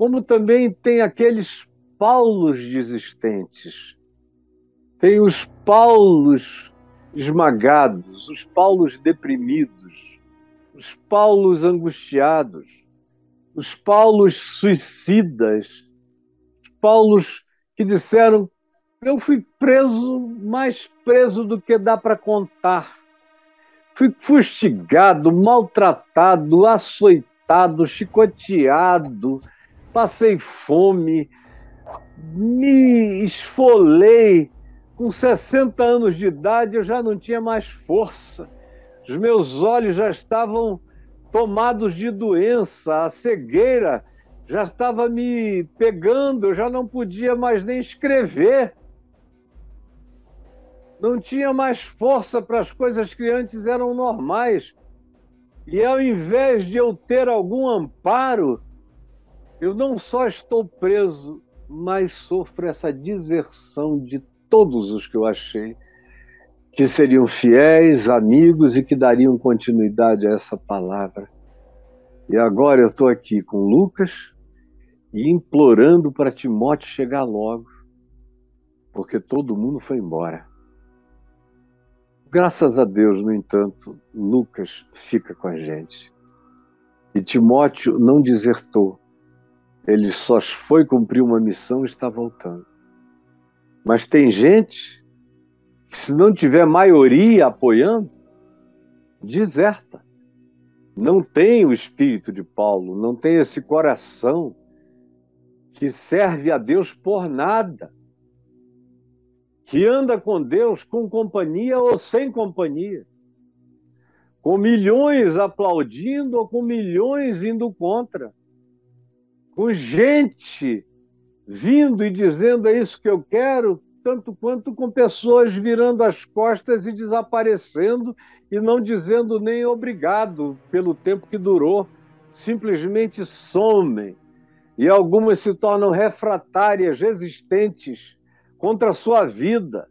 como 0.00 0.22
também 0.22 0.72
tem 0.72 1.02
aqueles 1.02 1.68
Paulos 2.00 2.66
desistentes. 2.66 3.94
Tem 4.98 5.20
os 5.20 5.44
Paulos 5.66 6.72
esmagados, 7.14 8.26
os 8.26 8.42
Paulos 8.42 8.96
deprimidos, 8.96 10.18
os 10.74 10.94
Paulos 11.10 11.62
angustiados, 11.62 12.82
os 13.54 13.74
Paulos 13.74 14.34
suicidas, 14.34 15.86
os 16.62 16.70
Paulos 16.80 17.44
que 17.76 17.84
disseram: 17.84 18.50
Eu 19.02 19.20
fui 19.20 19.44
preso, 19.58 20.20
mais 20.40 20.88
preso 21.04 21.44
do 21.44 21.60
que 21.60 21.76
dá 21.76 21.98
para 21.98 22.16
contar. 22.16 22.98
Fui 23.92 24.10
fustigado, 24.16 25.30
maltratado, 25.30 26.64
açoitado, 26.64 27.84
chicoteado 27.84 29.38
passei 29.92 30.38
fome, 30.38 31.28
me 32.34 33.22
esfolei. 33.22 34.50
Com 34.96 35.10
60 35.10 35.82
anos 35.82 36.16
de 36.16 36.26
idade 36.26 36.76
eu 36.76 36.82
já 36.82 37.02
não 37.02 37.18
tinha 37.18 37.40
mais 37.40 37.66
força. 37.66 38.48
Os 39.08 39.16
meus 39.16 39.62
olhos 39.62 39.96
já 39.96 40.10
estavam 40.10 40.80
tomados 41.32 41.94
de 41.94 42.10
doença, 42.10 43.04
a 43.04 43.08
cegueira 43.08 44.04
já 44.46 44.64
estava 44.64 45.08
me 45.08 45.64
pegando, 45.78 46.48
eu 46.48 46.54
já 46.54 46.68
não 46.68 46.86
podia 46.86 47.36
mais 47.36 47.62
nem 47.62 47.78
escrever. 47.78 48.74
Não 51.00 51.20
tinha 51.20 51.52
mais 51.52 51.80
força 51.82 52.42
para 52.42 52.58
as 52.58 52.72
coisas 52.72 53.14
que 53.14 53.30
antes 53.30 53.68
eram 53.68 53.94
normais. 53.94 54.74
E 55.66 55.84
ao 55.84 56.00
invés 56.00 56.64
de 56.66 56.76
eu 56.76 56.92
ter 56.94 57.28
algum 57.28 57.68
amparo, 57.68 58.60
eu 59.60 59.72
não 59.72 59.96
só 59.96 60.26
estou 60.26 60.64
preso, 60.64 61.40
mas 61.70 62.12
sofro 62.12 62.66
essa 62.66 62.92
deserção 62.92 63.96
de 63.98 64.18
todos 64.48 64.90
os 64.90 65.06
que 65.06 65.16
eu 65.16 65.24
achei 65.24 65.76
que 66.72 66.86
seriam 66.86 67.26
fiéis, 67.26 68.08
amigos 68.08 68.76
e 68.76 68.84
que 68.84 68.96
dariam 68.96 69.38
continuidade 69.38 70.26
a 70.26 70.34
essa 70.34 70.56
palavra. 70.56 71.28
E 72.28 72.36
agora 72.36 72.80
eu 72.80 72.88
estou 72.88 73.08
aqui 73.08 73.42
com 73.42 73.58
Lucas 73.58 74.32
e 75.12 75.30
implorando 75.30 76.12
para 76.12 76.30
Timóteo 76.30 76.88
chegar 76.88 77.24
logo, 77.24 77.66
porque 78.92 79.18
todo 79.18 79.56
mundo 79.56 79.80
foi 79.80 79.98
embora. 79.98 80.46
Graças 82.30 82.78
a 82.78 82.84
Deus, 82.84 83.24
no 83.24 83.32
entanto, 83.32 83.98
Lucas 84.14 84.86
fica 84.94 85.34
com 85.34 85.48
a 85.48 85.56
gente. 85.56 86.12
E 87.12 87.20
Timóteo 87.20 87.98
não 87.98 88.20
desertou. 88.20 88.99
Ele 89.86 90.10
só 90.12 90.40
foi 90.40 90.84
cumprir 90.84 91.22
uma 91.22 91.40
missão 91.40 91.82
e 91.82 91.86
está 91.86 92.08
voltando. 92.08 92.66
Mas 93.84 94.06
tem 94.06 94.30
gente 94.30 95.04
que, 95.90 95.96
se 95.96 96.14
não 96.14 96.32
tiver 96.32 96.66
maioria 96.66 97.46
apoiando, 97.46 98.10
deserta. 99.22 100.04
Não 100.96 101.22
tem 101.22 101.64
o 101.64 101.72
espírito 101.72 102.30
de 102.30 102.42
Paulo, 102.42 103.00
não 103.00 103.16
tem 103.16 103.36
esse 103.36 103.62
coração 103.62 104.54
que 105.72 105.88
serve 105.88 106.50
a 106.52 106.58
Deus 106.58 106.92
por 106.92 107.28
nada, 107.28 107.92
que 109.64 109.86
anda 109.86 110.20
com 110.20 110.42
Deus 110.42 110.84
com 110.84 111.08
companhia 111.08 111.78
ou 111.78 111.96
sem 111.96 112.30
companhia. 112.30 113.06
com 114.42 114.56
milhões 114.56 115.36
aplaudindo 115.36 116.38
ou 116.38 116.48
com 116.48 116.62
milhões 116.62 117.44
indo 117.44 117.72
contra, 117.72 118.32
com 119.54 119.72
gente 119.72 120.84
vindo 121.46 122.04
e 122.04 122.10
dizendo 122.10 122.68
é 122.68 122.78
isso 122.78 123.00
que 123.00 123.08
eu 123.08 123.22
quero, 123.22 123.82
tanto 124.02 124.34
quanto 124.34 124.74
com 124.74 124.90
pessoas 124.90 125.52
virando 125.52 126.02
as 126.02 126.24
costas 126.24 126.86
e 126.86 126.92
desaparecendo 126.92 128.16
e 128.50 128.60
não 128.60 128.80
dizendo 128.80 129.38
nem 129.40 129.64
obrigado 129.66 130.58
pelo 130.70 130.94
tempo 130.94 131.26
que 131.26 131.38
durou, 131.38 131.88
simplesmente 132.32 133.24
somem. 133.24 134.16
E 134.78 134.88
algumas 134.88 135.40
se 135.40 135.52
tornam 135.54 135.90
refratárias, 135.90 137.00
resistentes 137.00 138.16
contra 138.56 138.90
a 138.90 138.94
sua 138.94 139.26
vida. 139.26 139.88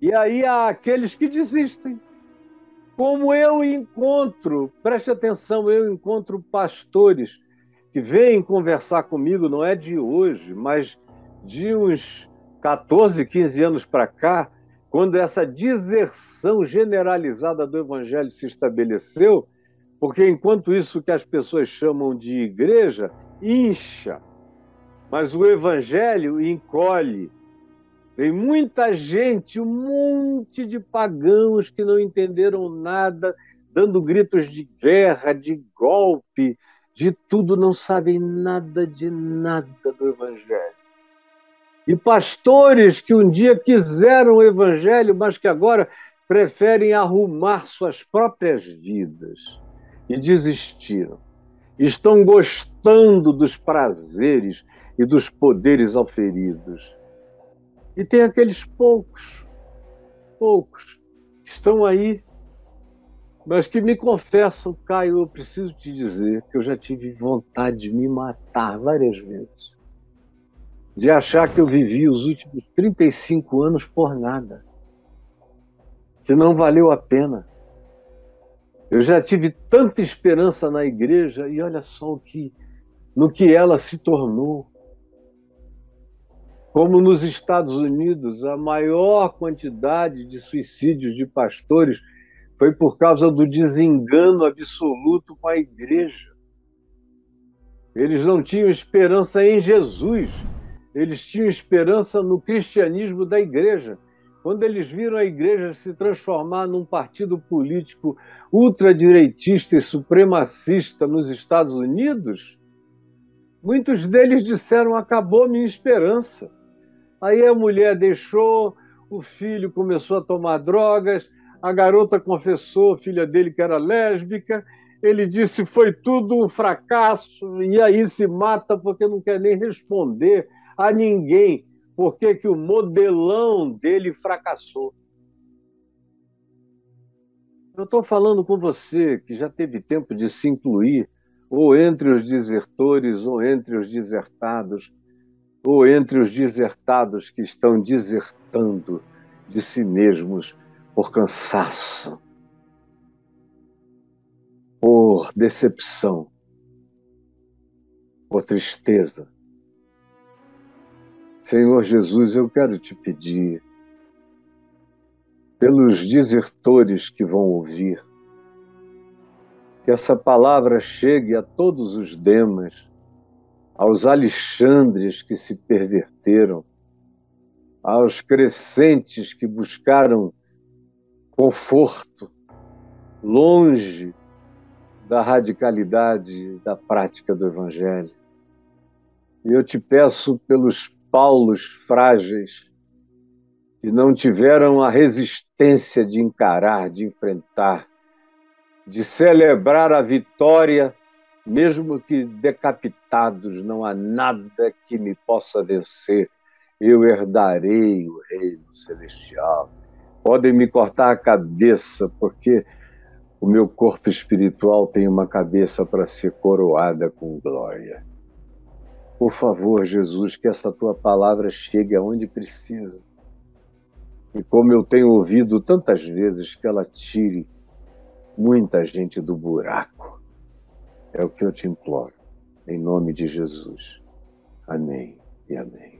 E 0.00 0.14
aí 0.14 0.44
há 0.44 0.68
aqueles 0.68 1.14
que 1.14 1.28
desistem. 1.28 2.00
Como 2.96 3.32
eu 3.34 3.64
encontro, 3.64 4.70
preste 4.82 5.10
atenção, 5.10 5.70
eu 5.70 5.92
encontro 5.92 6.44
pastores 6.52 7.40
que 7.92 8.00
vêm 8.00 8.42
conversar 8.42 9.02
comigo, 9.02 9.48
não 9.48 9.62
é 9.62 9.76
de 9.76 9.98
hoje, 9.98 10.54
mas 10.54 10.98
de 11.44 11.74
uns 11.74 12.30
14, 12.62 13.26
15 13.26 13.62
anos 13.62 13.84
para 13.84 14.06
cá, 14.06 14.50
quando 14.88 15.16
essa 15.16 15.44
deserção 15.44 16.64
generalizada 16.64 17.66
do 17.66 17.78
evangelho 17.78 18.30
se 18.30 18.46
estabeleceu, 18.46 19.46
porque 20.00 20.28
enquanto 20.28 20.74
isso 20.74 21.02
que 21.02 21.10
as 21.10 21.24
pessoas 21.24 21.68
chamam 21.68 22.16
de 22.16 22.38
igreja 22.38 23.10
incha, 23.40 24.20
mas 25.10 25.34
o 25.34 25.44
evangelho 25.44 26.40
encolhe. 26.40 27.30
Tem 28.16 28.32
muita 28.32 28.92
gente, 28.92 29.60
um 29.60 29.64
monte 29.64 30.64
de 30.64 30.80
pagãos 30.80 31.68
que 31.68 31.84
não 31.84 31.98
entenderam 31.98 32.68
nada, 32.68 33.34
dando 33.70 34.00
gritos 34.00 34.48
de 34.48 34.68
guerra, 34.80 35.32
de 35.32 35.62
golpe, 35.74 36.58
de 36.94 37.12
tudo, 37.28 37.56
não 37.56 37.72
sabem 37.72 38.18
nada 38.18 38.86
de 38.86 39.10
nada 39.10 39.68
do 39.98 40.08
evangelho. 40.08 40.74
E 41.86 41.96
pastores 41.96 43.00
que 43.00 43.14
um 43.14 43.28
dia 43.28 43.58
quiseram 43.58 44.36
o 44.36 44.42
evangelho, 44.42 45.14
mas 45.14 45.36
que 45.36 45.48
agora 45.48 45.88
preferem 46.28 46.92
arrumar 46.92 47.66
suas 47.66 48.02
próprias 48.02 48.64
vidas 48.64 49.60
e 50.08 50.18
desistiram. 50.18 51.18
Estão 51.78 52.24
gostando 52.24 53.32
dos 53.32 53.56
prazeres 53.56 54.64
e 54.98 55.04
dos 55.04 55.28
poderes 55.28 55.96
auferidos. 55.96 56.96
E 57.96 58.04
tem 58.04 58.22
aqueles 58.22 58.64
poucos, 58.64 59.46
poucos, 60.38 61.00
que 61.44 61.50
estão 61.50 61.84
aí, 61.84 62.22
mas 63.46 63.66
que 63.66 63.80
me 63.80 63.96
confessam, 63.96 64.76
Caio, 64.84 65.20
eu 65.20 65.26
preciso 65.26 65.72
te 65.74 65.92
dizer 65.92 66.42
que 66.50 66.56
eu 66.56 66.62
já 66.62 66.76
tive 66.76 67.12
vontade 67.12 67.78
de 67.78 67.92
me 67.92 68.08
matar 68.08 68.78
várias 68.78 69.18
vezes 69.18 69.72
de 70.96 71.10
achar 71.10 71.52
que 71.52 71.60
eu 71.60 71.66
vivi 71.66 72.08
os 72.08 72.26
últimos 72.26 72.64
35 72.76 73.62
anos 73.62 73.86
por 73.86 74.18
nada, 74.18 74.64
que 76.24 76.34
não 76.34 76.54
valeu 76.54 76.90
a 76.90 76.96
pena. 76.96 77.46
Eu 78.90 79.00
já 79.00 79.20
tive 79.20 79.50
tanta 79.50 80.02
esperança 80.02 80.70
na 80.70 80.84
igreja 80.84 81.48
e 81.48 81.62
olha 81.62 81.82
só 81.82 82.12
o 82.12 82.18
que 82.18 82.52
no 83.16 83.30
que 83.30 83.54
ela 83.54 83.78
se 83.78 83.96
tornou. 83.96 84.66
Como 86.72 87.00
nos 87.00 87.22
Estados 87.22 87.74
Unidos, 87.76 88.44
a 88.44 88.56
maior 88.56 89.30
quantidade 89.30 90.26
de 90.26 90.40
suicídios 90.40 91.14
de 91.14 91.26
pastores 91.26 92.00
foi 92.62 92.72
por 92.72 92.96
causa 92.96 93.28
do 93.28 93.44
desengano 93.44 94.44
absoluto 94.44 95.34
com 95.34 95.48
a 95.48 95.56
igreja. 95.56 96.30
Eles 97.92 98.24
não 98.24 98.40
tinham 98.40 98.68
esperança 98.68 99.42
em 99.42 99.58
Jesus 99.58 100.30
eles 100.94 101.24
tinham 101.24 101.48
esperança 101.48 102.22
no 102.22 102.40
cristianismo 102.40 103.24
da 103.24 103.40
igreja. 103.40 103.98
Quando 104.42 104.62
eles 104.62 104.90
viram 104.90 105.16
a 105.16 105.24
igreja 105.24 105.72
se 105.72 105.94
transformar 105.94 106.66
num 106.66 106.84
partido 106.84 107.38
político 107.38 108.16
ultradireitista 108.52 109.76
e 109.76 109.80
supremacista 109.80 111.06
nos 111.06 111.30
Estados 111.30 111.74
Unidos, 111.74 112.58
muitos 113.62 114.06
deles 114.06 114.44
disseram: 114.44 114.94
acabou 114.94 115.48
minha 115.48 115.64
esperança. 115.64 116.50
Aí 117.20 117.46
a 117.46 117.54
mulher 117.54 117.96
deixou, 117.96 118.76
o 119.08 119.22
filho 119.22 119.70
começou 119.70 120.18
a 120.18 120.24
tomar 120.24 120.58
drogas, 120.58 121.30
a 121.62 121.72
garota 121.72 122.18
confessou, 122.18 122.98
filha 122.98 123.26
dele, 123.26 123.52
que 123.52 123.62
era 123.62 123.78
lésbica. 123.78 124.64
Ele 125.02 125.26
disse: 125.26 125.64
foi 125.64 125.92
tudo 125.92 126.42
um 126.42 126.48
fracasso, 126.48 127.62
e 127.62 127.80
aí 127.80 128.04
se 128.06 128.26
mata 128.26 128.76
porque 128.76 129.06
não 129.06 129.20
quer 129.20 129.38
nem 129.38 129.56
responder 129.56 130.48
a 130.76 130.90
ninguém 130.90 131.64
porque 131.96 132.34
que 132.34 132.48
o 132.48 132.56
modelão 132.56 133.70
dele 133.70 134.12
fracassou. 134.12 134.94
Eu 137.76 137.84
estou 137.84 138.02
falando 138.02 138.44
com 138.44 138.58
você 138.58 139.18
que 139.18 139.34
já 139.34 139.48
teve 139.48 139.80
tempo 139.80 140.14
de 140.14 140.28
se 140.28 140.48
incluir, 140.48 141.08
ou 141.48 141.76
entre 141.76 142.10
os 142.10 142.24
desertores, 142.24 143.26
ou 143.26 143.42
entre 143.42 143.76
os 143.76 143.90
desertados, 143.90 144.92
ou 145.64 145.86
entre 145.86 146.18
os 146.18 146.30
desertados 146.32 147.30
que 147.30 147.42
estão 147.42 147.80
desertando 147.80 149.02
de 149.48 149.60
si 149.60 149.84
mesmos 149.84 150.56
por 150.94 151.10
cansaço, 151.10 152.20
por 154.80 155.32
decepção, 155.34 156.30
por 158.28 158.42
tristeza, 158.42 159.28
Senhor 161.44 161.82
Jesus, 161.82 162.36
eu 162.36 162.48
quero 162.48 162.78
te 162.78 162.94
pedir, 162.94 163.62
pelos 165.58 166.08
desertores 166.08 167.10
que 167.10 167.24
vão 167.24 167.42
ouvir, 167.42 168.02
que 169.84 169.90
essa 169.90 170.16
palavra 170.16 170.80
chegue 170.80 171.36
a 171.36 171.42
todos 171.42 171.96
os 171.96 172.16
Demas, 172.16 172.88
aos 173.74 174.06
Alexandres 174.06 175.20
que 175.20 175.34
se 175.34 175.56
perverteram, 175.56 176.64
aos 177.82 178.20
crescentes 178.20 179.34
que 179.34 179.46
buscaram 179.46 180.32
conforto 181.32 182.30
longe 183.22 184.14
da 185.08 185.22
radicalidade 185.22 186.58
da 186.60 186.76
prática 186.76 187.34
do 187.34 187.46
Evangelho. 187.46 188.10
E 189.44 189.52
eu 189.52 189.64
te 189.64 189.78
peço 189.78 190.38
pelos 190.46 190.88
Paulos 191.10 191.64
frágeis 191.86 192.70
que 193.80 193.90
não 193.90 194.14
tiveram 194.14 194.80
a 194.80 194.88
resistência 194.88 196.06
de 196.06 196.20
encarar, 196.20 196.88
de 196.88 197.04
enfrentar, 197.04 197.88
de 198.86 199.04
celebrar 199.04 199.92
a 199.92 200.00
vitória, 200.00 200.94
mesmo 201.44 202.00
que 202.00 202.24
decapitados, 202.24 203.62
não 203.64 203.84
há 203.84 203.92
nada 203.92 204.72
que 204.86 204.96
me 204.96 205.16
possa 205.26 205.62
vencer. 205.64 206.30
Eu 206.80 207.04
herdarei 207.04 208.08
o 208.08 208.20
reino 208.30 208.72
celestial. 208.72 209.81
Podem 210.22 210.52
me 210.52 210.68
cortar 210.68 211.10
a 211.10 211.16
cabeça, 211.16 212.10
porque 212.20 212.64
o 213.40 213.46
meu 213.46 213.68
corpo 213.68 214.08
espiritual 214.08 214.86
tem 214.86 215.08
uma 215.08 215.26
cabeça 215.26 215.84
para 215.84 216.06
ser 216.06 216.32
coroada 216.32 217.10
com 217.10 217.40
glória. 217.40 218.04
Por 219.18 219.32
favor, 219.32 219.84
Jesus, 219.84 220.36
que 220.36 220.48
essa 220.48 220.72
tua 220.72 220.94
palavra 220.94 221.50
chegue 221.50 221.96
aonde 221.96 222.26
precisa. 222.26 223.00
E 224.34 224.42
como 224.42 224.72
eu 224.72 224.84
tenho 224.84 225.08
ouvido 225.08 225.60
tantas 225.60 226.02
vezes, 226.06 226.54
que 226.54 226.66
ela 226.66 226.84
tire 226.84 227.46
muita 228.36 228.84
gente 228.84 229.20
do 229.20 229.36
buraco. 229.36 230.22
É 231.12 231.24
o 231.24 231.28
que 231.28 231.44
eu 231.44 231.52
te 231.52 231.68
imploro. 231.68 232.14
Em 232.66 232.78
nome 232.78 233.12
de 233.12 233.26
Jesus. 233.26 234.02
Amém 234.66 235.18
e 235.48 235.56
amém. 235.56 235.91